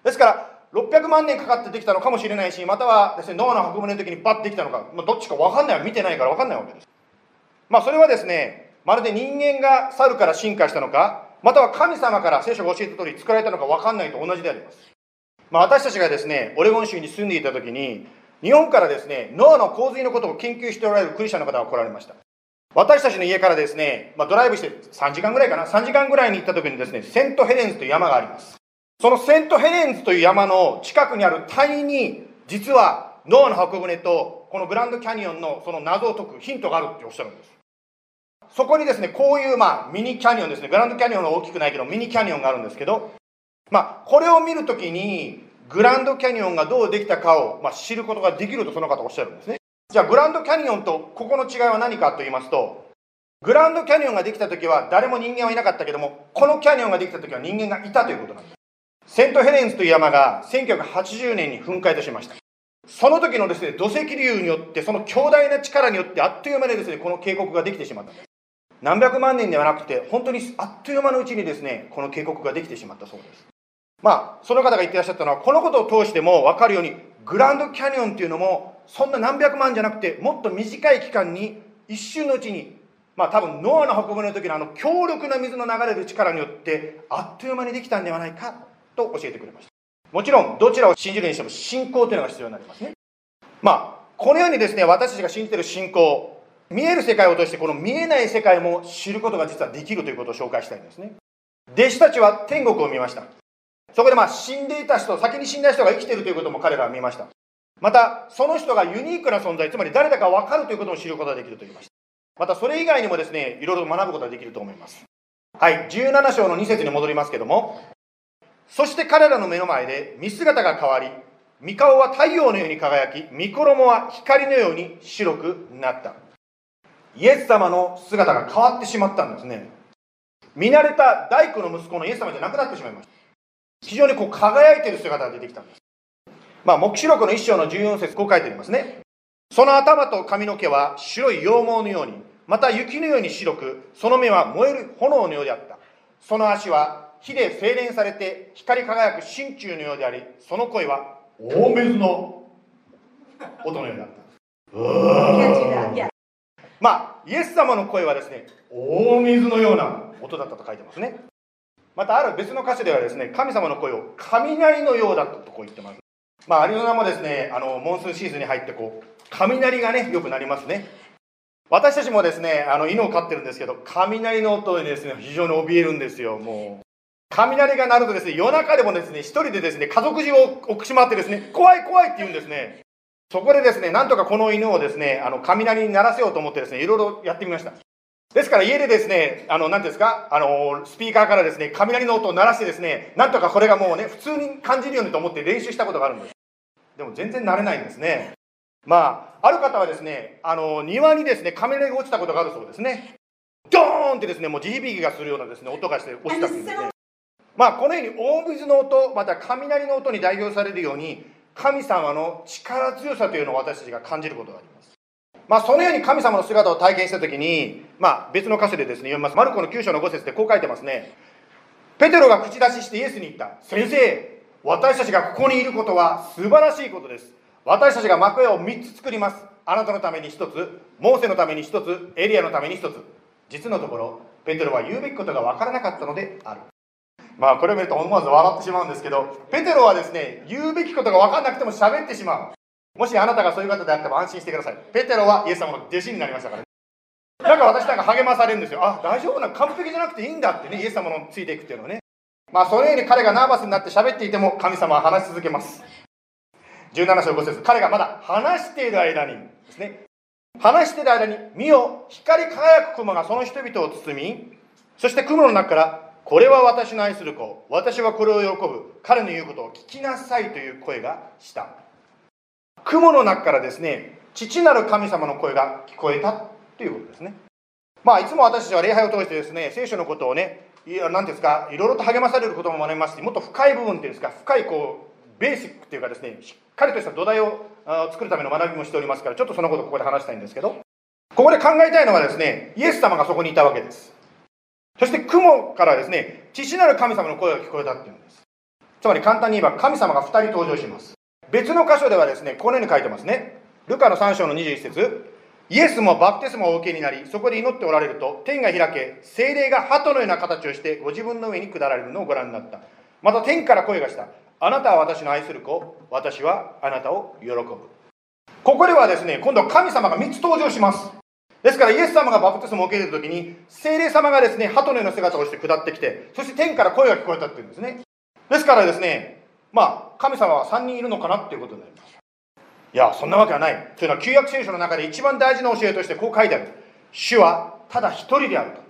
[0.04, 6.88] ですから、600万年かかってできたのかもしれないし、またはですね、ノアの箱舟の時にバッとできたのか、まあ、どっちか分かんない見てないから分かんないわけです。
[7.70, 14.91] まあ、それはですね、まるで人間が猿から進化したのか、または神様から聖書が教えた通り作られたのか分かんないと同じであります。
[15.52, 18.08] まあ、私たちがですね、オレゴン州に住んでいた時に、
[18.42, 22.16] 日本からですね、ノアの洪水のことを研究しておられるクリスチャンの方が来られました。
[22.74, 28.62] 私たちの家からですね、まあ、ドライブして3時間ぐらいかな、3時間ぐらいに行った時にですね、セントヘレンズという山があります。
[29.02, 37.52] そのセントヘレンズという山の近くにある谷に実はノアの箱舟とこのグランドキャニオンのその謎を解くヒントがあるっておっしゃるんです
[38.56, 43.12] そこにですねこういうまあミニキャニオンですねグランドキャニオンは大きくないけどミニキャニオンがあるんですけど
[43.72, 49.58] まあこれを見るときにグランドキャニオンがどうできたかを、まあ、知ることができるとその方おっしゃるんですね。
[49.92, 52.92] じゃあグランドキャニオンとここの違いは何かと言いますと
[53.42, 58.56] グランドキャニオンができた時は誰も人間はいなかったけどもこのキャニオンができた時は人間がいたということなんです。
[59.08, 62.36] セントヘレンズという山が1980年に噴火いたしました。
[62.88, 68.12] その時のですね土石流によってその強大な力によってあっという間にですねこの渓谷ができてしまった
[68.82, 73.51] 何百万年ではなくて本当にあっという間のうちにですねこの渓谷ができてしまったそうです。
[74.02, 82.80] まあその方が言ってらっしゃったのはこのことを通しても分かるようにグランドキャニオンっていうのもそんな何百万じゃなくてもっと短い期間に一瞬のうちに
[83.16, 89.72] まあ多分ノアの運ぶの時のあの強力な水の流れる力によってあっという間にできたんではないかと教えてくれました。
[90.12, 92.92] もちろんどちらを信じるにしても信仰というのが必要になりますね。
[93.62, 101.14] まあこのようにですね私たちが信じている信仰見える世界を通してこの見えない世界も知ることが実はできるということを紹介したいんですね。
[101.74, 103.24] 弟子たちは天国を見ました。
[103.94, 107.28] そこでまあ死んでいた人先に死んだ人が生きているということも彼らは見ました。
[107.80, 111.92] またその人がユニークな存在つまり誰だか分かるということを知ることができると言いました。
[112.40, 115.04] またそれ以外にもですねいろいろ学ぶことができると思います。
[115.60, 117.82] はい17章の2節に戻りますけども
[118.70, 121.10] そして彼らの目の前で見姿が変わり
[121.62, 126.16] 御顔は太陽のように輝き御衣は光のように白くなった。
[127.16, 129.70] イエス様の姿が変わってしまったんですね。
[130.56, 133.21] 見慣れた大工の息子のイエス様じゃなくなってしまいました。
[133.86, 135.78] 非常にこう輝いている姿が出てきたんです。
[136.64, 139.02] まあ黙示録の一章の14節こう書いてありますね。
[139.52, 142.14] その頭と髪の毛は白い羊毛のように
[142.48, 145.78] また雪のように白くその目は燃える炎のようであった。
[146.22, 152.44] その足は火で精錬されて光り輝く真鍮のようでありその声は大水の
[153.66, 154.14] 音のようだった。
[156.80, 161.20] まあイエス様の声はですね大水のような音だったと書いてますね
[161.96, 166.00] またある別の歌詞ではですね神様の声を雷のようだとこう言ってます
[166.48, 170.88] まあアリゾナもですねあのモンスーンシーズンに入ってこう雷がねよくなりますね
[171.70, 176.86] 私たちもですねあの犬を飼ってるんですけど雷の音にですね非常に怯えるんですよもう
[177.32, 182.82] 雷が鳴るとですね、夜中でもですね、一人でですね、家族中を奥しまってですね、怖い怖いって言うんですね。
[183.32, 187.72] そこでですね、なんとかこの犬をですね、あの、雷に鳴らせようと思ってですね、いろいろやってみました。
[188.34, 196.34] ですから家でですね、あの、何ですか、あの、スピーカーからですね、雷の音を鳴らしてですね、なんとかこれがもうね、普通に感じるようにと思って練習したことがあるんです。
[196.98, 198.34] でも全然慣れないんですね。
[198.86, 203.16] まあ、ある方はですね、あの、庭にですね、雷が落ちたことがあるそうですね。
[203.70, 206.92] ドーンってですね、もう地響きがするようなですね、音がして落ちたんですね。
[207.58, 214.91] まあこのように大水の音また雷の音に代表されるように神様の力強さというのを私たちが感じることがあります
[215.52, 219.36] まあそのように神様の姿を体験した時にまあ別の箇所でですね読みます。
[219.36, 221.12] マルコの9章の5節でこう書いてますね。
[221.98, 223.62] ペテロが口出ししてイエスに言った。
[223.62, 227.34] 先生私たちがここにいることは素晴らしいことです。
[227.66, 229.44] 私たちが幕屋を3つ作ります。
[229.66, 232.96] あなたのために1つモーセのために1つエリアのために1つ。
[233.50, 236.62] 実のところペテロは言うべきことが分からなかったのである。
[237.38, 242.61] まあこれを見ると思わず笑ってしまうんですけどペテロはですね言うべきことが分かんなくても喋ってしまう。
[242.98, 244.78] もしあなたがそういう方であっても安心してください。
[244.94, 246.64] ペテロはイエス様の弟子になりましたから
[247.44, 248.84] だから私なんか励まされるんですよ。
[248.84, 252.00] あ大丈夫な完璧じゃなくていいんだってねイエス様のついていくっていうのはね。
[252.52, 255.84] まあそのように彼がナーバスになって喋っていても神様は話し続けます。
[256.94, 257.62] 17章5節。
[257.62, 260.04] 彼がまだ話している間にですね。
[260.60, 264.58] 話している間に見よ光り輝く雲がその人々を包み
[264.98, 271.81] そして雲の中からこれは私の愛する子私はこれを喜ぶ彼の言うことを聞きなさいという声がした。
[272.84, 276.48] 雲の中からですね父なる神様の声が聞こえた
[276.78, 277.34] ということですね
[278.04, 285.08] まあいつも私たちは礼拝を通してですね聖書のことをねいうんですかいろいろと励まされることも学びますしもっと深い部分っていうんですか深いこ
[285.38, 287.66] うベーシックっていうかですねしっかりとした土台を
[288.12, 290.76] 作るための学びもしておりますからちょっとそのことをここで話したいんですけど
[291.36, 294.12] ここで考えたいのはですねイエス様がそこにいたわけです
[295.02, 298.44] そして雲からですね、父なる神様の声が聞こえたっていうんです。
[299.02, 301.16] つまり簡単に言えば神様が2人登場します。
[301.52, 303.62] 別の箇所ではですね、このように書いてますね。
[303.88, 305.32] ルカの3章の21節
[305.70, 312.80] イエスもバプテスマをお受けになり、そこで祈っておられると、天が開け、精霊が鳩のような形をして、ご自分の上に下られるのをご覧になった。
[313.22, 314.28] また天から声がした。
[314.60, 317.64] あなたは私の愛する子、私はあなたを喜ぶ。
[318.64, 321.12] ここではですね、今度は神様が3つ登場します。
[321.64, 328.02] ですからイエス様がバプテスマを受ける時に精霊様がですね鳩のような姿をして下ってきてそして天から声が聞こえたっていうんですね
[328.50, 329.41] ですからですね
[329.72, 332.18] まあ神様は3人いるのかなっていうことになります。
[332.94, 333.94] いやそんなわけはない。
[333.96, 336.68] というのは旧約聖書の中で一番大事な教えとしてこう書いてある。
[337.12, 338.82] 主はただ一人であると。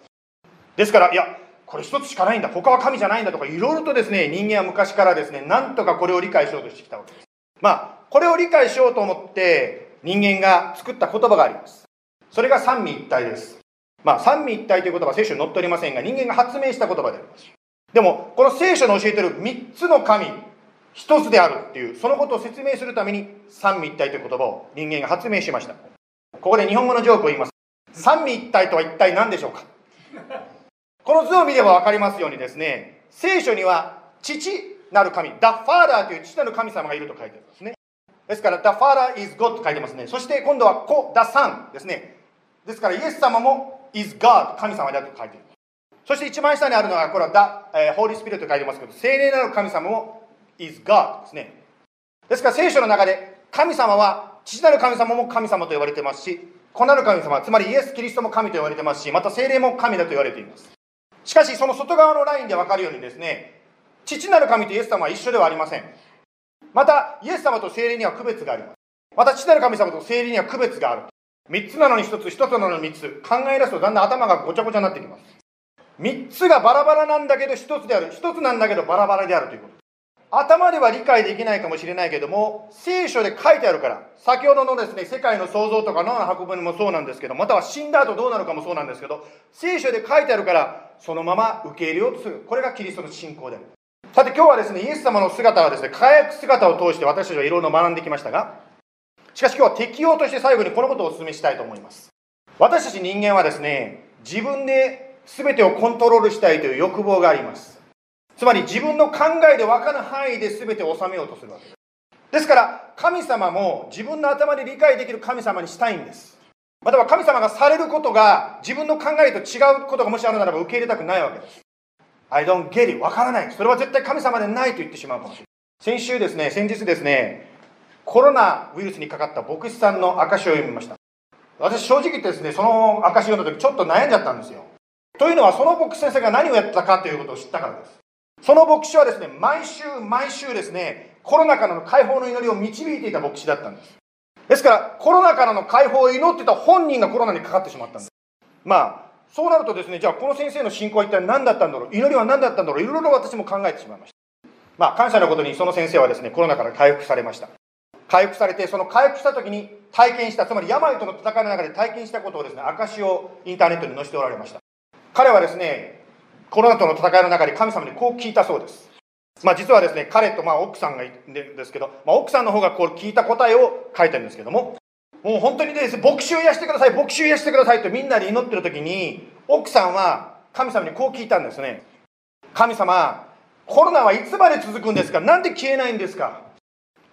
[0.76, 2.50] ですからいやこれ一つしかないんだ。
[2.50, 7.26] 他は神じゃないんだとかいろいろとですね人間は昔からですねなんとかこれを理解しようとしてきたわけです。
[7.62, 11.86] まあこれを理解しようと思って人間が作った言葉があります。
[12.32, 13.60] それが三位一体です。
[14.04, 17.52] まあ三位一体という言葉は聖書に載っておりませんが人間が発明した言葉であります。
[17.94, 20.26] でもこの聖書の教えてる3つの神
[20.94, 25.74] 一つであるっていうそのことを説明するために三位一体という言葉を人間が発明しました。
[26.34, 27.52] ここで日本語のジョークを言います。
[27.94, 29.64] 三位一体とは一体何でしょうか？
[31.04, 34.50] この図を見れば分かりますようにですね聖書には父
[34.92, 37.74] なる神 The Father という父なる神様がいると書いてありますね。
[38.28, 40.08] ですから The Father is God と書いてますね。
[40.08, 42.18] そして今度は子 The Son ですね。
[42.66, 45.46] ですからイエス様も is God 神様であると書いている
[46.06, 50.21] そして一番下にあるのはこれは The、えー、Holy Spirit と書いてますけど聖霊なる神様も
[50.62, 51.54] is God ですね。
[52.30, 56.40] ですから聖書の中で神様は父なる神様も神様と呼ばれてますし
[56.74, 60.72] 子なる神様つまりイエス・キリストも神と言われてますしまた聖霊も神だと言われています。
[61.24, 63.62] しかしその外側のラインで分かるようにですね
[64.06, 65.84] 父なる神とイエス様は一緒ではありません。
[66.74, 68.74] またイエス様と聖霊には区別があります。
[69.16, 71.02] また父なる神様と聖霊には区別がある。
[71.50, 75.22] 3つなのに1つ1つなのに3つ考え出すとだんだん頭がごちゃごちゃになってきます。
[76.00, 78.14] 3つがバラバラなんだけど1つである。
[78.14, 79.81] 1つなんだけどバラバラであるということ。
[80.34, 92.46] 頭では理解できないかもしれないけども聖書で書いてあるから先ほどのですね世界の創造とか脳の運ぶにもそうなんですけどまたは死んだ後どうなるかもそうなんですけど聖書で書いてあるからそのまま受け入れようとする。
[92.48, 93.66] これがキリストの信仰である。
[94.14, 98.60] さて今日はですねイエス様の姿はですね輝く姿を通して私たちはいろいろ学んできましたが
[99.34, 102.10] しかし今日は適用として最後にこのことをお勧めしたいと思います。
[102.58, 107.81] 私たち人間はですね自分で全てをコントロールしたいという欲望があります。
[108.42, 111.66] つまり自分の考えで分かる範囲で全て収めようとするわけ。
[111.66, 111.76] です
[112.32, 116.40] ですから神様も自分の頭で理解できる神様にしたいんです。
[116.84, 121.62] または神様がされることが自分の考えと違うことがもしあるならば受け入れたくないわけです。
[122.32, 123.52] I don't get it 分からない。
[123.52, 125.44] それは絶対神様でないと言ってしまうかもしれ
[125.84, 126.00] ない。
[126.00, 127.48] 先週ですね先日ですね
[128.06, 130.96] コロナウイルスにかかった牧師さんの証を読みました。
[131.60, 134.66] 私正直言ってですねその証を読んだ時ちょっと悩んじゃったんですよ。
[135.20, 138.01] というのはその牧師先生が何をやったかということを知ったからです。
[138.42, 143.98] その牧師はですね毎週毎週ですねコロナからの解放の祈りを導いていた牧師だったんです。
[144.50, 148.10] ですからコロナからの解放を祈ってた本人がコロナにかかってしまったんです。
[148.66, 151.96] まあそうなるとですねじゃあこの先生の信仰は一体何だったんだろう？
[151.96, 152.84] 祈りは何だったんだろう？
[152.84, 154.50] いろいろ私も考えてしまいました。
[154.78, 157.48] まあ感謝のことにその先生はですねコロナから回復されました。
[158.08, 164.60] 回復されてその回復した時に体験したつまり病との戦いの中で体験したことをですね証をインターネットに載せておられました。
[165.14, 166.01] 彼はですね
[166.52, 168.92] コロナとの戦いの中で神様にこう聞いたそうです。
[169.42, 174.78] まあ実はですね彼とまあ奥さんがいるんですけど、まあ、奥さんの方がこう聞いた答えを書いてるんですけども
[175.24, 181.84] もう本当にですね牧師を癒してください牧師を癒してくださいとみんなで祈ってる時に奥さんは神様にこう聞いたんですね。
[182.54, 183.28] 神様
[183.66, 185.22] コロナはいつまで続くんですか？
[185.22, 186.42] なんで消えないんですか？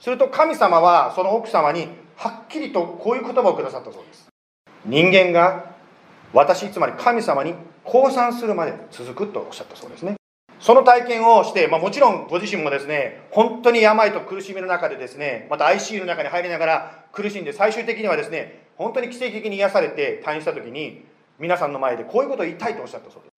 [0.01, 1.86] すると神様はその奥様に
[2.16, 4.26] はっきりとこういう言葉をくださったそうです。
[4.84, 5.76] 人間が
[6.32, 7.55] 私つまり神様に
[7.89, 10.16] 降参するまで続くとおっしゃったそうですね。
[10.61, 21.05] その体験をして、まあ、もちろんご自身もですね本当に病と苦しみの中でですねまた ICU の中に入りながら苦しんで最終的にはですね本当に奇跡的に癒されて退院した時に
[21.39, 23.32] 皆さんの前でこういうことを言いたいとおっしゃったそうです。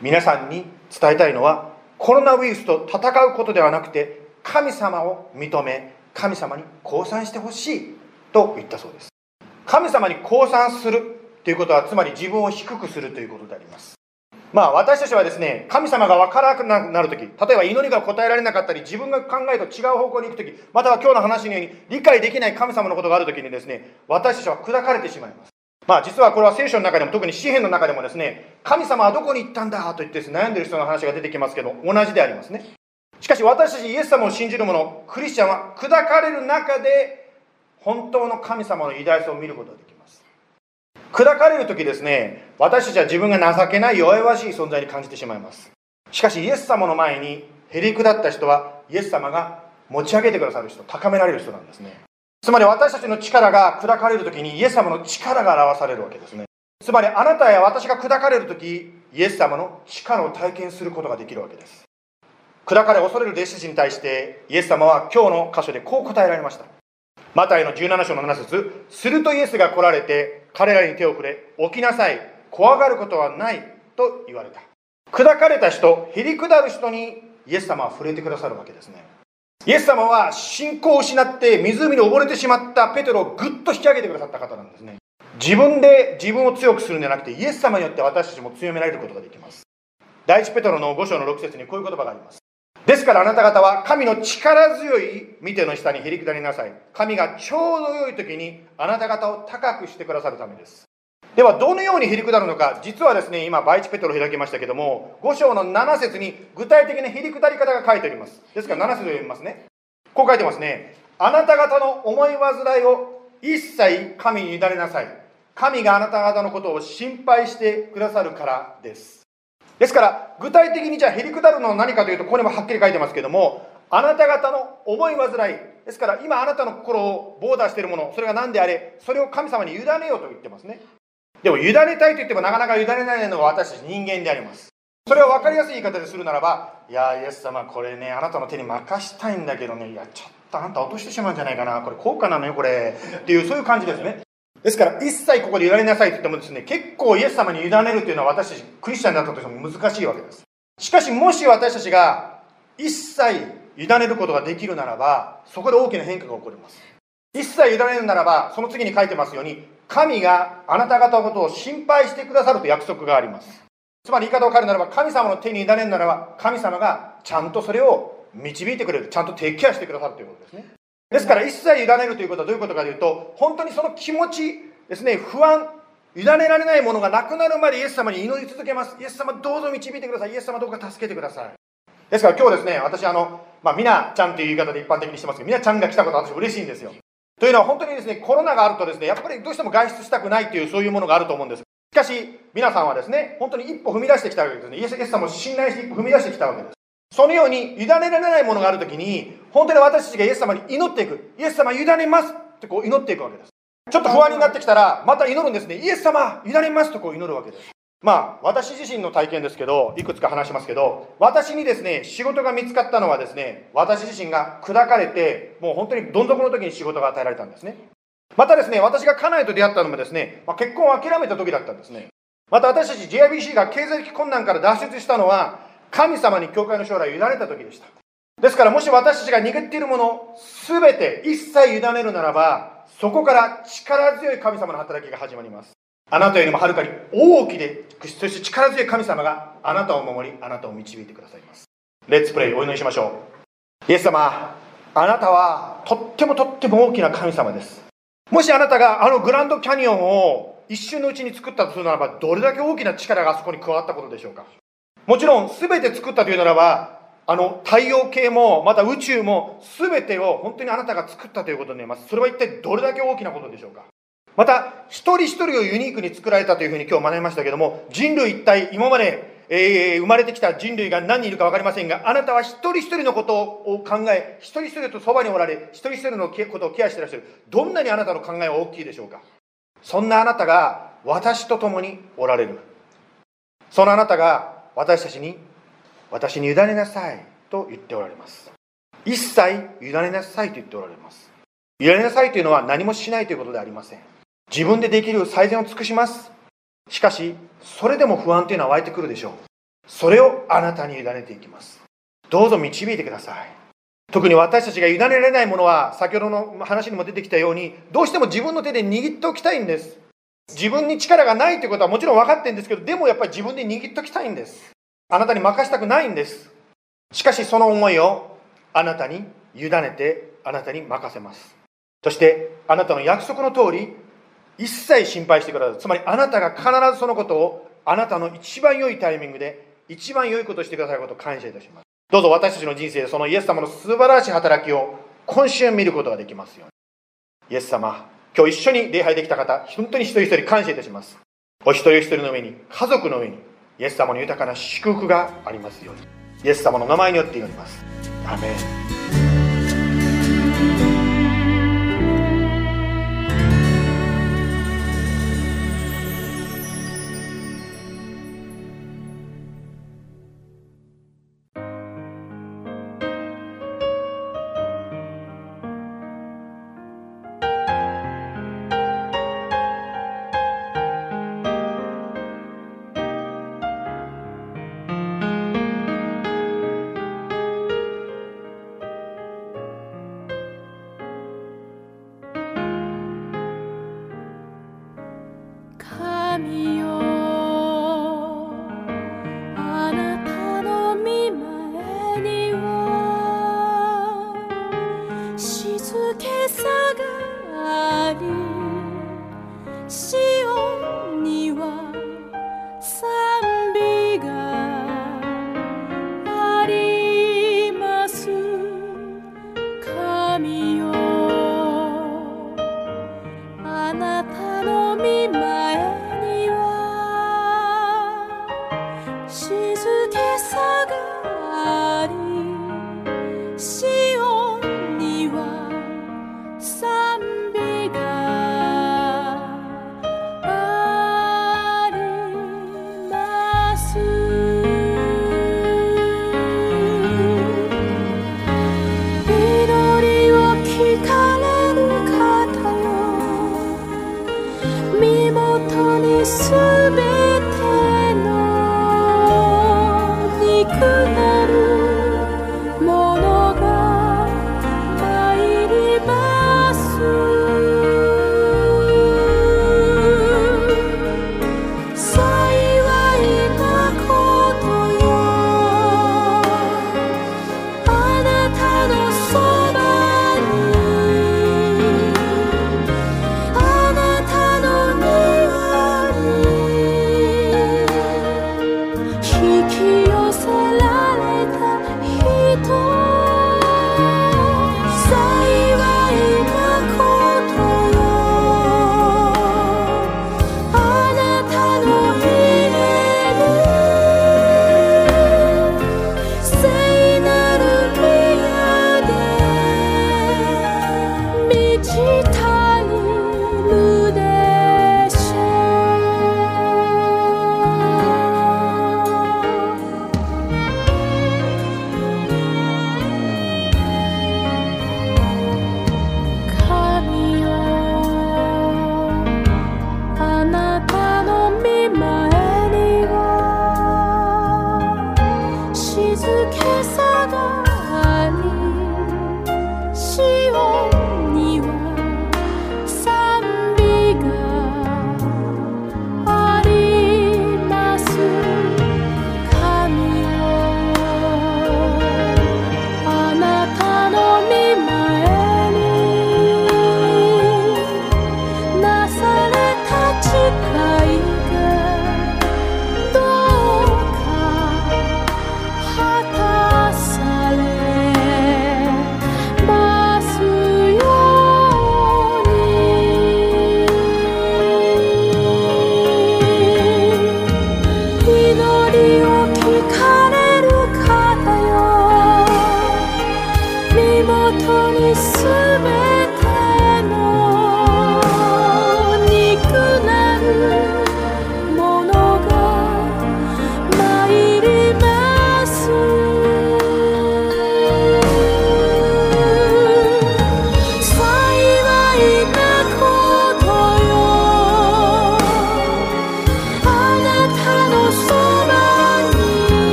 [0.00, 0.66] 皆さんに
[1.00, 2.98] 伝えたいのはコロナウイルスと戦
[3.32, 7.96] うことではなくて神様を認め神様に降参してほしい
[8.32, 9.08] と言ったそうです。
[9.64, 13.94] 神様に降参するということはつまり自分を低くするということであります。
[14.52, 25.50] まあ私たちはですね神様が分からなくなる時例えば祈りが答えられなかったり自分が考えと違う方向に行く時または今日の話のように理解できない神様のことがある時にですね私たちは砕かれてしまいます。
[25.86, 29.92] まあ実はこれは聖書の中でも特に詩篇の中でもですね神様はどこに行ったんだ？
[29.94, 32.74] と言って、ね、悩んでる人の話が出てきますけど同じでありますね。
[33.20, 37.32] しかし私たちイエス様を信じる者クリスチャンは砕かれる中で
[37.80, 39.91] 本当の神様の偉大さを見ることができます。
[41.12, 45.70] 砕かれる時ですね私たちは自分が情けない弱々しい存在に感じてしまいます。
[46.10, 52.00] しかしイエス様の前にへりくだった人はイエス様が持ち上げてくださる人高められる人なんですね。
[52.40, 56.44] つまり私たちの力が砕かれる時にイエス様の力が表されるわけですね。
[56.84, 61.84] つまりあなたや私が砕かれる時イエス様の力を体験することができるわけです。
[62.64, 66.64] 砕かれ恐れる弟子たちに対してイエス様は今日の箇所でこう答えられました。
[67.34, 74.60] マタイの17章の7節するとイエスが来られて彼らに手を触れ起きなさい怖がることはないと言われた。
[75.10, 79.02] 砕かれた人へりくだる人にイエス様は触れてくださるわけですね。
[79.64, 84.96] イエス様は信仰を失って湖に溺れてしまったペテロをぐっと引き上げてくださった方なんですね。
[85.40, 89.62] 自分で自分を強くするんじゃなくてイエス様によって私たちも強められることができます。
[90.26, 92.42] 第一ペテロの5章の6節にこういう言葉があります。
[92.86, 96.72] ですからあなた方は神の力強い見ての下にへりくだりなさい。
[96.92, 100.84] 神がちょうど良い時にあなた方を高くしてくださるためです。
[101.36, 102.80] ではどのようにへりくだるのか。
[102.82, 108.42] 実はですね今バイチペトロ開きましたけども5章の7節に具体的なへりくだり方が書いてあります。
[108.54, 109.66] ですから7節を読みますね。
[110.12, 110.96] こう書いてますね。
[111.18, 115.06] あなた方の思い煩いを一切神に委ねなさい。
[115.54, 119.21] 神があなた方のことを心配してくださるからです。
[119.82, 125.54] ですから具体的にじゃあへりくだるのは何かというとここにもはっきり書いてますけどもあなた方の思い煩い。
[125.84, 130.80] ですから今あなたの心をボーダーしているものそれが何であれそれを神様に委ねようと言ってますね。
[131.42, 134.68] でも委ねたいと言ってもなかなか委ねないのが私たち人間であります。
[135.08, 142.96] それを分かりやすい言い方でするならばいやイエス様これねあなたの手に任したいんだけどねいやちょっとあんた落としてしまうんじゃないかなこれ高価なのよこれ。
[143.16, 144.20] っていうそういう感じですね。
[144.62, 150.42] ですから一切ここで委ねなさいと言ってもですね結構イエス様に委ねるというのは私たちクリスチャンになったとしても難しいわけです。
[150.78, 152.40] しかしもし私たちが
[152.78, 153.22] 一切
[153.76, 156.80] 委ねることができるならばそこで大きな変化が起こります。
[157.34, 163.62] 一切委ねるならばその次に書いてますように神があなた方のことを心配してくださると約束があります。
[164.04, 169.08] つまり言い方を変えるならば神様の手に委ねるならば神様がちゃんとそれを導いてくれる。
[169.08, 170.64] ちゃんとテイクケアしてくださるということですね。
[171.12, 174.58] ですから一切委ねるということはどういうことかというと本当にその気持ち
[174.88, 175.68] ですね不安
[176.16, 181.52] 委ねられないものがなくなるまでイエス様に祈り続けますイエス様どうぞ導いてくださいイエス様どうか助けてください
[182.10, 186.92] ですから今日ですね私あのまあみなちゃんという言い方で一般的にしてますけどみなちゃんが来たこと私嬉しいんですよ
[187.42, 191.62] というのは本当にですね、コロナがあるとですね、やっぱりどうしても外出したくないというそういうものがあると思うんです。
[191.62, 194.76] しかし、皆さんはですね、本当に一歩踏み出してきたわけですね。
[194.76, 196.74] イエスイエス様を信頼して一歩踏み出してきたわけです。
[197.12, 201.34] そのように委ねられないものがあるときに、本当に私たちがイエス様に祈っていく。
[201.38, 203.50] イエス様委ねますってこう祈っていくわけです。
[203.90, 205.76] ちょっと不安になってきたら、また祈るんですね。
[205.76, 207.70] イエス様委ねますとこう祈るわけです。
[208.02, 217.76] まあ、私自身の体験ですけど、いくつか話しますけど、私にですね、仕事が見つかったのはですね、私自身が砕かれて、もう本当にどん底の時に仕事が与えられたんですね。
[218.36, 222.08] またですね、私が家内と出会ったのもですね、まあ、結婚を諦めた時だったんですね。
[222.50, 225.61] また私たち JIBC が経済的困難から脱出したのは、
[225.92, 227.86] 神様に教会の将来を委ねた時でした。
[228.40, 235.72] ですからもし私たちが握っているもの、すべて一切委ねるならば、そこから力強い神様の働きが始まります。
[236.10, 241.66] あなたよりもはるかに大きで、そして力強い神様があなたを守り、あなたを導いてくださいます。
[242.08, 243.12] レッツプレイ、お祈りしましょ
[243.88, 243.92] う。
[243.92, 244.56] イエス様、
[244.94, 247.82] あなたはとってもとっても大きな神様です。
[248.30, 254.44] もしあなたがあのグランドキャニオンを一瞬のうちに作ったとするならば、どれだけ大きな力があそこに加わったことでしょうか。
[255.06, 263.84] もちろん、全て作ったというならば、あの太陽系もまた宇宙も全てを本当にあなたが作ったということになりますそれは一体どれだけ大きなことでしょうか
[264.36, 277.24] また、一人一人をユニークに作られたというふうに今日学びましたけども、人類一体、今まで、えー、生まれてきた人類が何人いるか分かりませんが、あなたは一人一人のことを考え、一人一人とそばにおられ、一人一人のことをケアしてらっしゃる。
[277.50, 279.20] どんなにあなたの考えは大きいでしょうか
[279.82, 282.58] そんなあなたが私と共におられる。
[283.70, 285.36] そのあなたが私たちに、
[286.10, 288.50] 私に委ねなさいと言っておられます。
[289.04, 291.30] 一切委ねなさいと言っておられます。
[291.80, 294.00] 委ねなさいというのは何もしないということではありません。
[294.50, 296.30] 自分でできる最善を尽くします。
[296.88, 299.32] しかし、それでも不安というのは湧いてくるでしょう。
[299.86, 301.82] それをあなたに委ねていきます。
[302.30, 303.50] どうぞ導いてください。
[304.12, 309.98] 特に私たちが委ねられないものは、先ほどの話にも出てきたように、どうしても自分の手で握っておきたいんです。
[310.54, 314.72] 自分に力がないということはもちろん分かってるんですけど、でもやっぱり自分で握っておきたいんです。
[315.08, 316.50] あなたに任したくないんです。
[317.12, 318.38] しかしその思いを
[318.72, 319.24] あなたに
[319.54, 321.54] 委ねて、あなたに任せます。
[322.02, 323.94] そして、あなたの約束の通り、
[324.58, 325.78] 一切心配してください。
[325.78, 331.84] つまりあなたが必ずそのことをあなたの一番良いタイミングで一番良いことをしてくださることを感謝いたします。
[332.10, 336.68] どうぞ私たちの人生でそのイエス様の素晴らしい働きを今週見ることができますよう
[337.50, 337.54] に。
[337.54, 341.18] イエス様、今日一緒に礼拝できた方、本当に一人一人感謝いたします。
[341.64, 343.36] お一人一人の上に、家族の上に、
[343.78, 346.02] イエス様の豊かな祝福がありますように。
[346.44, 347.84] イエス様の名前によって祈ります。
[348.26, 348.48] アメ
[349.28, 349.31] ン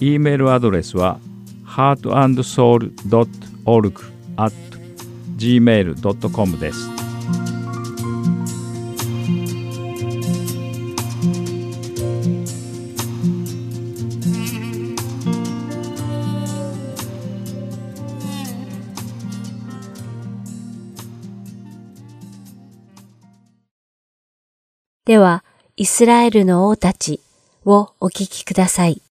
[0.02, 1.20] E メールアドレスは
[1.66, 4.02] heartandsoul.org
[4.38, 4.54] at
[5.38, 6.99] gmail.com です。
[25.10, 25.44] では、
[25.76, 27.20] イスラエルの王たち
[27.66, 29.02] をお聞きください。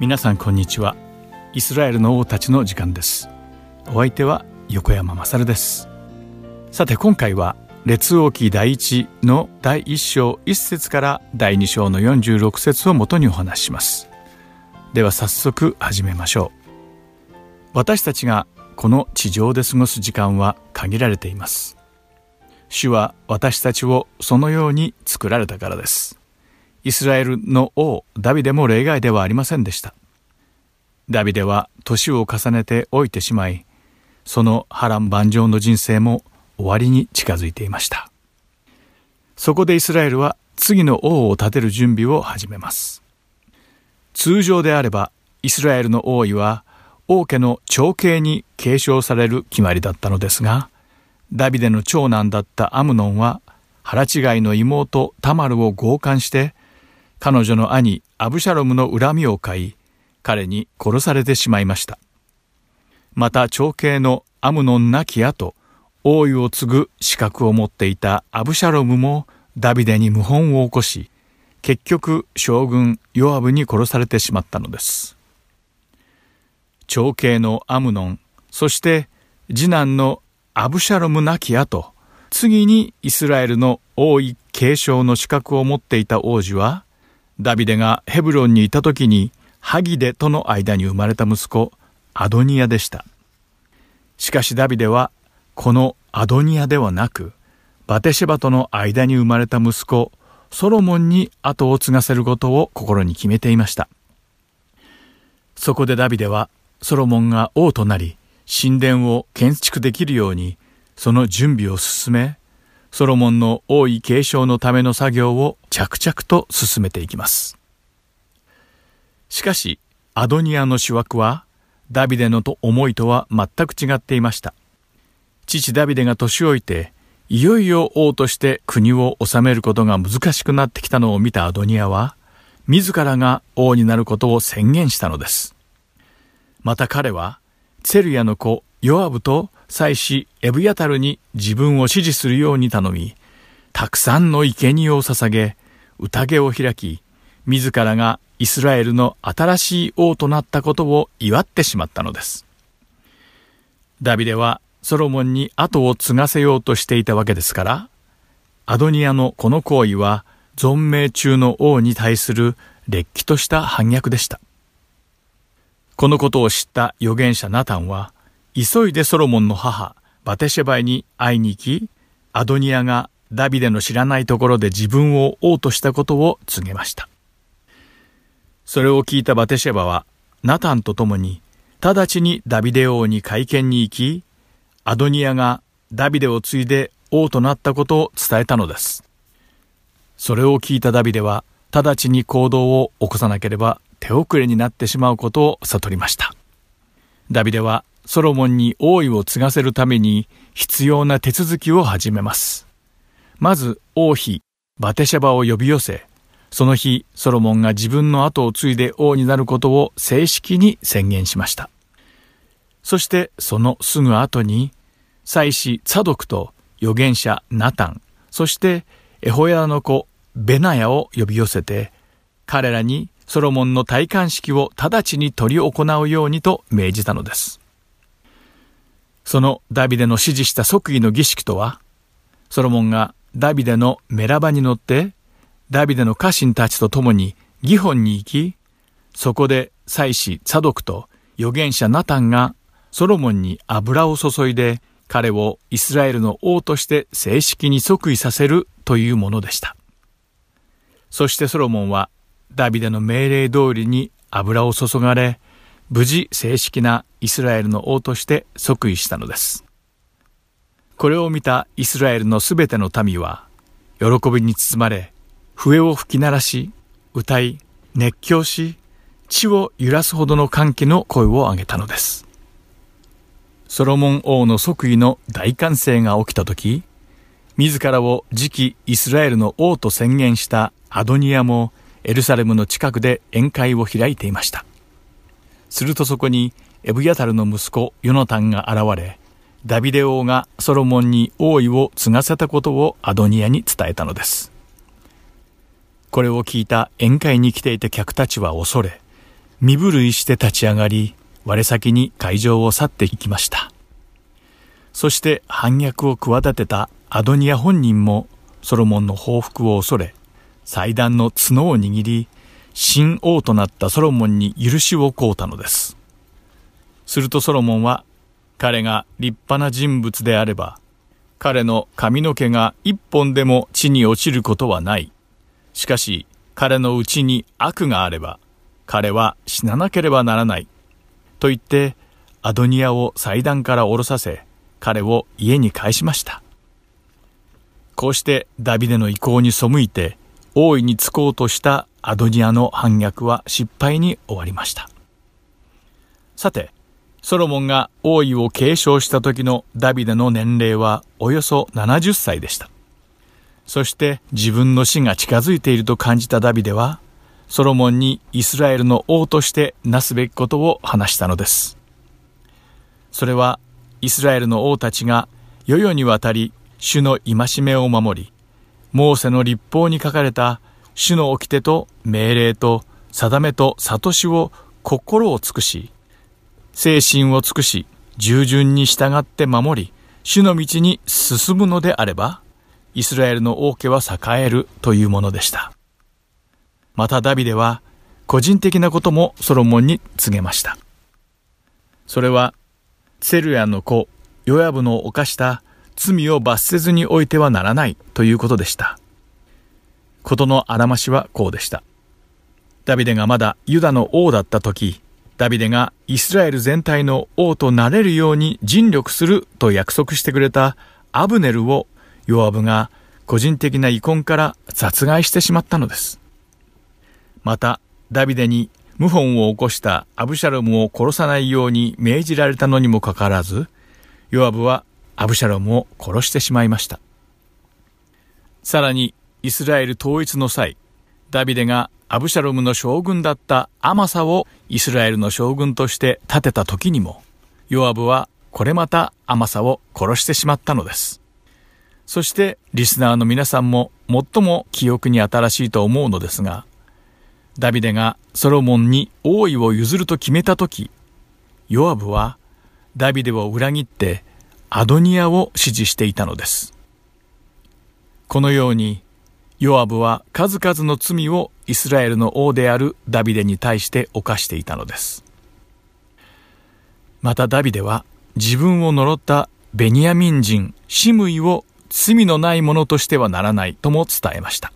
[0.00, 0.96] 皆さんこんにちは。
[1.52, 3.28] イスラエルの王たちの時間です。
[3.86, 5.88] お相手は横山まさるです。
[6.72, 7.54] さて今回は
[7.86, 14.08] 列王記第一の第一章一節から第二章の46節をもとにお話しします。
[14.92, 16.63] では早速始めましょう。
[17.74, 18.46] 私たちが
[18.76, 21.76] この地上で過ごす時間は限られています。
[22.68, 26.16] 主は私たちをそのように作られたからです。
[26.84, 29.92] イスラエルの王ダビデも例外ではありませんでした。
[31.10, 33.66] ダビデは年を重ねて老いてしまい
[34.24, 36.24] その波乱万丈の人生も
[36.56, 38.08] 終わりに近づいていました。
[39.36, 43.02] そこでイスラエルは次の王を立てる準備を始めます。
[44.12, 45.10] 通常であれば
[45.42, 46.63] イスラエルの王位は
[47.06, 50.70] 王家の長兄に継承される決まりだったのですが
[51.32, 53.40] ダビデの長男だったアムノンは
[53.82, 56.54] 腹違いの妹タマルを強姦して
[57.18, 59.76] 彼女の兄アブシャロムの恨みを買い
[60.22, 61.98] 彼に殺されてしまいました。
[63.12, 65.54] また長兄のアムノン亡き後
[66.02, 69.26] 王位を継ぐ資格を持っていたアブシャロムも
[69.56, 71.10] ダビデに謀反を起こし
[71.62, 75.16] 結局将軍ヨアブに殺されてしまったのです。
[76.86, 78.20] 長兄のアムノン
[78.50, 79.08] そして
[79.48, 80.22] 次男の
[80.54, 81.92] アブシャロム亡き後
[82.30, 86.84] 次にイスラエルの王位継承の資格を持っていた王子は
[87.40, 91.72] ダビデがヘブロンにいた時にハギデとの間に生まれた息子
[92.12, 93.04] アドニアでした。
[94.18, 95.10] しかしダビデは
[95.54, 97.32] このアドニアではなく
[97.86, 100.12] バテシェバとの間に生まれた息子
[100.50, 103.88] ソロモンに後を継がせることを心に決めていました。
[105.56, 106.48] そこでダビデは
[106.84, 110.58] ソロモンが王となり神殿を建築できるように
[110.96, 112.38] その準備を進め
[112.90, 117.56] ソロモンの王位継承のための作業を着々と進めていきます。
[119.30, 119.80] しかし
[120.12, 121.46] アドニアの主枠は
[121.90, 124.52] ダビデのと思いとは全く違っていました。
[125.46, 126.92] 父ダビデが年老いて
[127.30, 132.14] いよいよ王として国を治めることが難しくなってきたのを見たアドニアは
[132.66, 135.53] 自らが王になることを宣言したのです。
[136.64, 137.38] また彼は
[137.82, 143.14] ツェルヤの子ヨアブと祭司エブヤタルに自分を支持するように頼み、
[143.72, 145.56] たくさんの生贄を捧げ、
[145.98, 147.02] 宴を開き、
[147.46, 152.44] 自らがイスラエルの新しい王となったことを祝ってしまったのです。
[154.02, 157.88] ダビデはソロモンに後を継がせようとしていたわけですから、
[158.66, 160.24] アドニアのこの行為は
[160.56, 162.56] 存命中の王に対する
[162.88, 164.40] 劣気とした反逆でした。
[165.96, 168.12] このことを知った預言者ナタンは、
[168.54, 171.88] 急いでソロモンの母、バテシェバイに会いに行き、
[172.32, 177.08] アドニアがダビデの知らないところで自分を王としたことを告げました。
[178.64, 180.04] それを聞いたバテシェバは、
[180.42, 181.40] ナタンと共に、
[181.80, 184.24] 直ちにダビデ王に会見に行き、
[184.84, 189.04] アドニアがダビデを継いで王となったことを伝えたのです。
[190.16, 196.34] それを聞いたダビデは、直ちに行動を起こさなければ手遅れになってしまうことを悟りました。
[197.30, 202.66] ダビデはソロモンに王位を継がせるために必要な手続きを始めます。
[203.38, 204.42] まず王妃、
[204.78, 206.06] バテシャバを呼び寄せ、
[206.50, 211.68] その日、ソロモンが自分の後を継いで王になることを正式に宣言しました。
[212.84, 214.70] そしてそのすぐ後に、
[215.24, 218.84] 祭司ツァドクと預言者ナタン、そして
[219.20, 221.92] エホヤの子ベナヤを呼び寄せて、
[222.46, 227.60] 彼らにソロモンの戴冠式を直ちに執り行うようにと命じたのです。
[229.24, 231.80] そのダビデの指示した即位の儀式とは、
[232.50, 235.12] ソロモンがダビデのメラバに乗って、
[235.70, 238.54] ダビデの家臣たちと共にギホンに行き、
[239.14, 241.08] そこで祭司サドクと
[241.38, 242.54] 預言者ナタンが
[242.90, 249.76] ソロモンに油を注いで彼をイスラエルの王として正式に即位させるというものでした。
[251.10, 252.10] そしてソロモンは
[252.54, 255.40] ダビデの命令通りに油を注がれ、
[255.90, 259.64] 無事正式なイスラエルの王として即位したのです。
[260.96, 263.46] これを見たイスラエルのすべての民は、
[263.98, 265.12] 喜びに包まれ、
[265.54, 266.70] 笛を吹き鳴らし、
[267.12, 267.58] 歌い、
[267.94, 268.76] 熱狂し、
[269.28, 272.26] 地を揺らすほどの歓喜の声を上げたのです。
[273.68, 276.82] ソロモン王の即位の大歓声が起きた時、
[277.56, 281.72] 自らを次期イスラエルの王と宣言したアドニアも
[282.04, 284.64] エルサレムの近くで宴会を開いていました。
[285.70, 286.52] するとそこに
[286.84, 289.18] エブヤタルの息子ヨナタンが現れ、
[289.66, 294.52] ダビデ王がソロモンに王位を継がせたことをアドニアに伝えたのです。
[296.10, 299.00] これを聞いた宴会に来ていた客たちは恐れ、
[299.60, 301.14] 身震いして立ち上がり、
[301.46, 303.70] 我先に会場を去っていきました。
[304.92, 308.28] そして反逆を企てたアドニア本人も
[308.62, 310.14] ソロモンの報復を恐れ、
[310.64, 312.28] 祭壇の角を握り、
[312.72, 315.96] 新王となったソロモンに許しを請うたのです。
[317.06, 318.04] するとソロモンは、
[318.58, 320.78] 彼が立派な人物であれば、
[321.44, 325.12] 彼の髪の毛が一本でも地に落ちることはない。
[325.74, 328.38] しかし彼のうちに悪があれば
[328.86, 330.66] 彼は死ななければならない。
[331.40, 331.96] と言って
[332.40, 334.46] アドニアを祭壇から降ろさせ
[334.80, 336.42] 彼を家に返しました。
[337.94, 340.16] こうしてダビデの意向に背いて
[340.56, 344.88] 王位に就こうとしたアドニアの反逆は失敗に終わりました。
[346.36, 346.70] さて、
[347.22, 352.68] ソロモンが王位を継承した時のダビデの年齢はおよそ70歳でした。
[353.66, 357.00] そして自分の死が近づいていると感じたダビデは、
[357.48, 361.78] ソロモンにイスラエルの王としてなすべきことを話したのです。
[363.10, 363.58] それは、
[364.02, 365.28] イスラエルの王たちが
[365.66, 368.32] 世々にわたり主の戒めを守り、
[368.94, 370.60] モーセの立法に書かれた
[370.94, 374.52] 主の掟と命令と定めと悟しを
[374.84, 375.90] 心を尽くし、
[376.72, 377.86] 精神を尽くし、
[378.18, 379.92] 従順に従って守り、
[380.22, 382.40] 主の道に進むのであれば、
[382.94, 385.72] イスラエルの王家は栄えるというものでした。
[386.94, 387.82] またダビデは
[388.28, 390.78] 個人的なこともソロモンに告げました。
[392.06, 392.54] それは、
[393.20, 394.08] セルヤの子、
[394.44, 395.64] ヨヤブの犯した
[395.96, 398.98] 罪を罰せずにおいてはならないということでした。
[400.22, 401.82] ことのあらましはこうでした。
[402.84, 405.00] ダビデがまだユダの王だった時、
[405.36, 410.76] ダビデがイスラエル全体の王となれるように尽力すると約束してくれた
[411.12, 411.86] アブネルを
[412.26, 412.90] ヨアブが
[413.26, 416.20] 個人的な遺恨から殺害してしまったのです。
[417.42, 417.80] また、
[418.12, 423.68] ダビデに謀反を起こしたアブシャロムを殺さないように命じられたのにもかかわらず、
[424.30, 424.84] ヨアブは
[425.16, 427.00] アブシャロムを殺してしまいました。
[428.62, 430.76] さらに、イスラエル統一の際、
[431.30, 437.22] ダビデがアブシャロムの将軍だったアマサをイスラエルの将軍として立てた時にも、
[437.68, 441.20] ヨアブはこれまたアマサを殺してしまったのです。
[442.06, 446.66] そしてリスナーの皆さんも最も記憶に新しいと思うのですが、
[447.58, 450.90] ダビデがソロモンに王位を譲ると決めたとき、
[451.68, 452.38] ヨアブは
[452.96, 454.22] ダビデを裏切って
[454.76, 456.74] アドニアを支持していたのです。
[458.26, 459.04] このように、
[459.60, 465.22] ヨアブは数々の罪をイスラエルの王であるダビデに対して犯していたのです。
[467.22, 468.04] またダビデは
[468.34, 474.72] 自分を呪ったベニヤミン人シムイを罪のないものとしてはならないとも伝えました。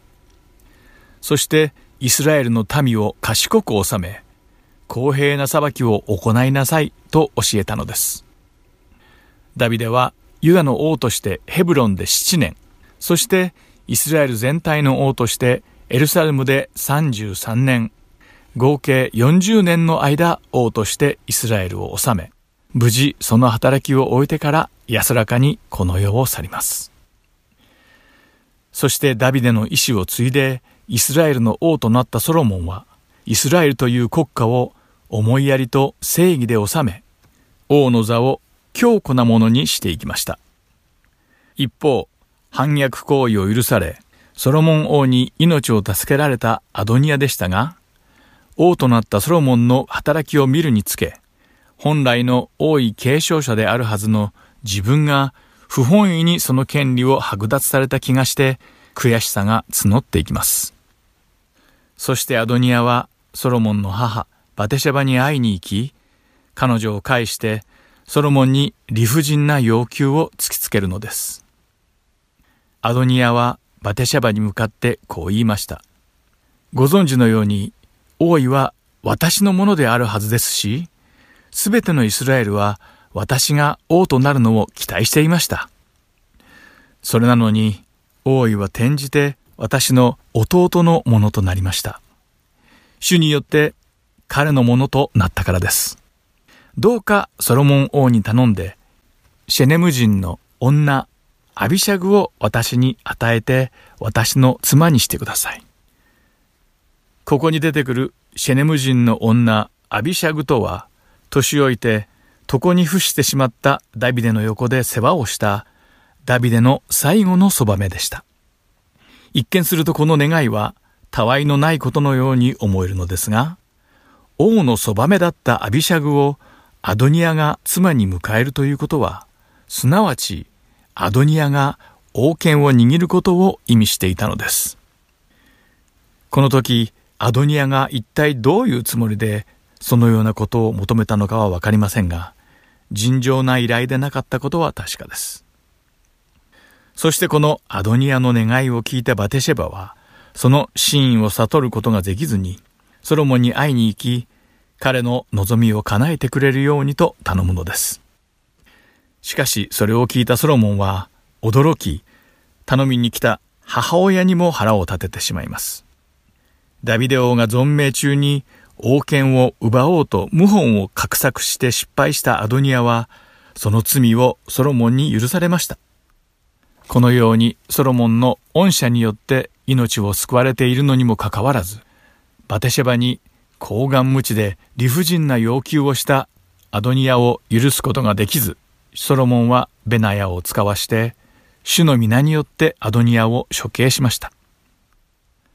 [1.21, 4.23] そしてイスラエルの民を賢く治め、
[4.87, 8.28] 公平な裁きを行いなさいと教えたのです。
[9.57, 12.57] ダビデはユダの王としてヘブロンで7年、
[13.01, 13.55] そして
[13.87, 17.91] イスラエル全体の王としてエルサレムで33年、
[18.57, 22.33] 合計40年の間王としてイスラエルを治め、
[22.75, 26.93] 無事その働きを終えてから安らかにこの世を去ります。
[28.73, 32.87] そしてダビデの意志を継いでイスラエルの王となったソロモンは、
[33.27, 34.73] イスラエルという国家を
[35.09, 37.03] 思いやりと正義で治め、
[37.69, 38.41] 王の座を
[38.79, 40.39] 強固なものにしていきました。
[41.57, 42.09] 一方、
[42.49, 43.99] 反逆行為を許され、
[44.35, 47.75] ソロモン王に命を助けられたアドニアでしたが、
[48.57, 51.21] 王となったソロモンの働きを見るにつけ、
[51.77, 55.35] 本来の王位継承者であるはずの自分が
[55.67, 58.61] 不本意にその権利を剥奪された気がして
[58.95, 60.73] 悔しさが募っていきます。
[61.97, 65.95] そしてアドニアはソロモンの母バテシャバに会いに行き、
[66.55, 67.65] 彼女を介して
[68.09, 71.45] ソロモンに理不尽な要求を突きつけるのです。
[72.81, 75.83] アドニアはバテシャバに向かってこう言いました。
[76.73, 77.75] ご存知のように、
[78.19, 80.89] 王位は私のものであるはずですし、
[81.51, 82.81] すべてのイスラエルは
[83.13, 85.69] 私が王となるのを期待していました。
[87.03, 87.85] それなのに、
[88.25, 92.01] 王位は転じて私の弟のものとなりました。
[93.01, 93.75] 主によって
[94.29, 95.99] 彼のものとなったからです。
[96.79, 98.77] どうかソロモン王に頼んで、
[99.49, 101.09] シェネム人の女、
[101.57, 105.63] アビシャグを私に与えて、私の妻にしてください。
[107.25, 110.87] ここに出てくるシェネム人の女、アビシャグとは、
[111.31, 112.07] 年老いて
[112.51, 115.67] 床に伏してしまったダビデの横で世話をした
[116.27, 118.25] ダビデの最後のそばめでした。
[119.35, 120.77] 一見するとこの願いは
[121.11, 123.59] たわいのないことのように思えるのですが、
[124.39, 126.39] 王のそばめだったアビシャグを
[126.83, 129.27] アドニアが妻に迎えるということは、
[129.69, 130.47] すなわち
[130.95, 131.79] アドニアが
[132.15, 134.79] 王権を握ることを意味していたのです。
[136.31, 139.47] この時、アドニアが一体どういうつもりで
[139.81, 142.35] そのようなことを求めたのかはわかりませんが、
[142.91, 145.45] 尋常な依頼でなかったことは確かです。
[146.95, 149.95] そしてこのアドニアの願いを聞いたバテシェバは、
[150.35, 152.61] その真意を悟ることができずに、
[153.03, 154.27] ソロモンに会いに行き、
[154.81, 158.01] 彼の望みを叶えてくれるようにと頼むのです。
[159.23, 161.09] しかしそれを聞いたソロモンは
[161.43, 162.05] 驚き、
[162.65, 165.85] 頼みに来た母親にも腹を立ててしまいます。
[166.85, 168.45] ダビデ王が存命中に
[168.77, 173.09] 王権を奪おうと謀反を画策して失敗したアドニアは、
[173.57, 175.77] その罪をソロモンに許されました。
[176.87, 181.81] このようにソロモンの恩赦によって命を救われているのにもかかわらず、
[182.47, 183.21] バテシェバに
[183.59, 186.29] 高顔無知で理不尽な要求をした
[186.71, 188.57] アドニアを許すことができず、
[188.95, 191.15] ソロモンはベナヤを使わして、
[191.65, 194.33] 主の皆によってアドニアを処刑しました。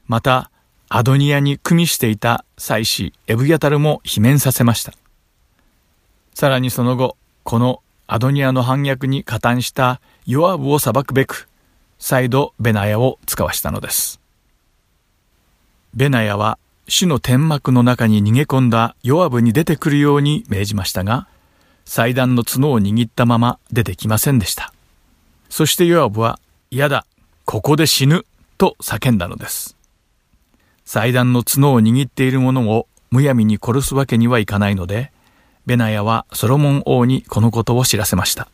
[0.06, 0.50] また、
[0.88, 4.92] アドニアに組みしていた祭司エブヤタルも罷免させました。
[6.34, 11.48] さらにその後、このアドニアの反逆に加担したヨアブを裁くべく、
[11.98, 14.20] 再度ベナヤを使わしたのです。
[15.94, 21.26] ベナヤは主の天幕の中に逃げ込んだヨアブに出てくるように命じましたが、
[21.84, 24.72] 祭壇の角を握ったまま出てきませんでした。
[25.48, 26.38] そしてヨアブは、
[26.70, 27.06] 嫌だ、
[27.44, 28.26] ここで死ぬ、
[28.58, 29.76] と叫んだのです。
[30.84, 35.10] 祭壇の角を握っている者をむやみに殺すわけにはいかないので、
[35.66, 38.48] ベナヤはソロモン王にこのことを知らせました。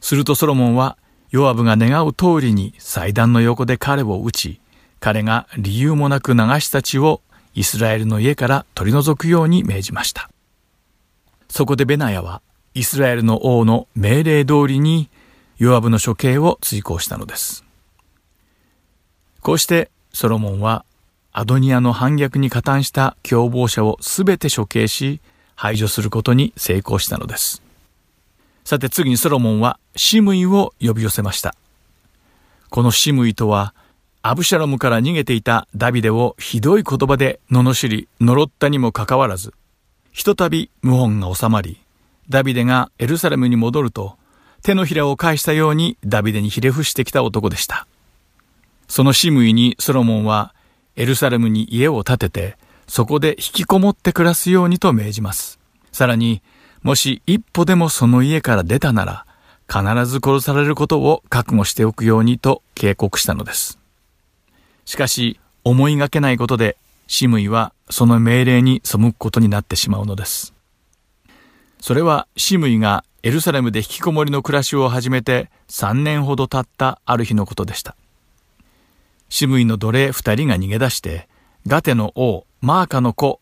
[0.00, 0.96] するとソロモンは、
[1.30, 4.60] ヨアブが願う通りに祭壇の横で彼を撃ち、
[5.00, 7.20] 彼が理由もなく流した血を
[7.54, 10.30] イスラエルの家から取り除くように命じました。
[11.48, 12.42] そこでベナヤは
[12.74, 15.08] イスラエルの王の命令通りに
[15.58, 17.64] ヨアブの処刑を追行したのです。
[19.40, 20.84] こうしてソロモンは
[21.32, 25.20] アドニアの反逆に加担した共謀者をすべて処刑し、
[25.56, 27.60] 排除することに成功したのです。
[28.64, 31.54] さて次にソロモンはシムイを呼び寄せました。
[32.70, 33.74] このシムイとは、
[34.26, 39.52] アブシャロムから逃げていたダビデをひどい言葉で罵り、呪ったにもかかわらず、
[40.12, 41.82] ひとたび謀反が収まり、
[42.30, 44.16] ダビデがエルサレムに戻ると、
[44.62, 47.86] 手のひらを返したようにダビデにひれ伏してきた男でした。
[48.88, 50.54] そのシムイにソロモンは
[50.96, 52.56] エルサレムに家を建てて、
[52.88, 55.60] そこで引きこもって暮らすようにと命じます。
[55.92, 56.40] さらに、
[56.82, 59.26] もし一歩でもその家から出たなら、
[59.68, 63.83] 必ず殺されることを覚悟しておくようにと警告したのです。
[64.84, 66.76] しかし、思いがけないことで、
[67.06, 70.54] シムイはその命令に背くことになってしまうのです。
[71.80, 77.96] それはシムイがエルサレムで引きこもりの暮らしを始めて3年ほど経ったある日のことでした。
[79.28, 81.28] シムイの奴隷二人が逃げ出して、
[81.66, 83.40] ガテの王、マーカの子、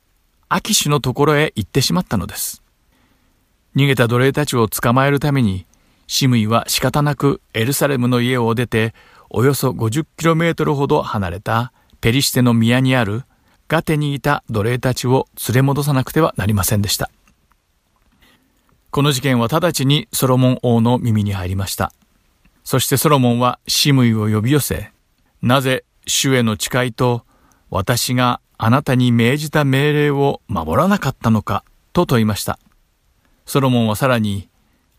[0.48, 2.62] アキシュのところへ行ってしまったのです。
[3.74, 5.66] 逃げた奴隷たちを捕まえるために、
[6.06, 8.94] シムイは仕方なくエルサレムの家を出て、
[9.34, 11.72] およそ 50km ほど離れた
[12.02, 13.22] ペリシテの宮にある
[13.66, 17.10] ガテにいた奴隷たちを連れ戻さなくてはなりませんでした。
[18.90, 21.94] この事件は直ちにソロモン王の耳に入りました。
[22.62, 24.92] そしてソロモンはシムイを呼び寄せ、
[25.40, 27.24] なぜ主への誓いと
[27.70, 31.64] 私があなたに命じた命令を守らなかったのか
[31.94, 32.58] と問いました。
[33.46, 34.50] ソロモンはさらに、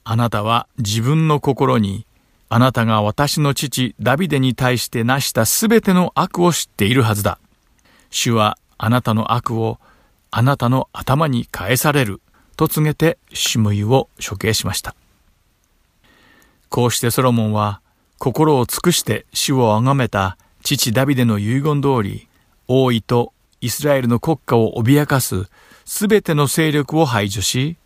[0.03, 2.07] あなたは自分の心に
[2.55, 7.39] あなたが私の父ダビデに対して成したすべての悪を知っているはずだ。
[8.11, 9.79] 主はあなたの悪を
[10.29, 12.21] あなたの頭に返される
[12.55, 14.95] と告げてシムイを処刑しました。
[16.69, 17.81] こうしてソロモンは
[18.19, 22.27] 心を尽くして主を崇めた父ダビデの遺言通り、
[22.67, 25.49] 王位とイスラエルの国家を脅かす
[25.85, 27.77] すべての勢力を排除し、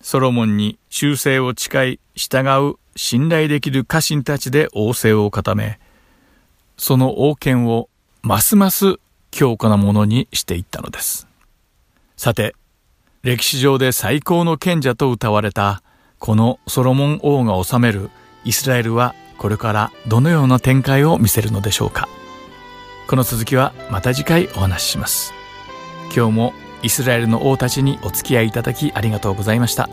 [0.00, 5.78] ソロモンに忠誠を誓い従う信頼できる家臣たちで王政を固め、
[6.76, 7.88] その王権を
[8.22, 8.96] ますます
[9.30, 11.28] 強固なものにしていったのです。
[12.16, 12.54] さて、
[13.22, 15.82] 歴史上で最高の賢者と謳われた
[16.18, 18.10] このソロモン王が治める
[18.44, 22.08] イスラエルはこれからどのような展開を見せるのでしょうか。
[23.06, 25.34] この続きはまた次回お話しします。
[26.14, 29.90] 今日もイスラエルの王たちにお付き合いいただきありがとうございました。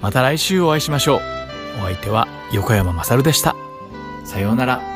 [0.00, 1.45] また来週お会いしましょう。
[1.78, 3.54] お相手は横山まさるでした。
[4.24, 4.95] さようなら。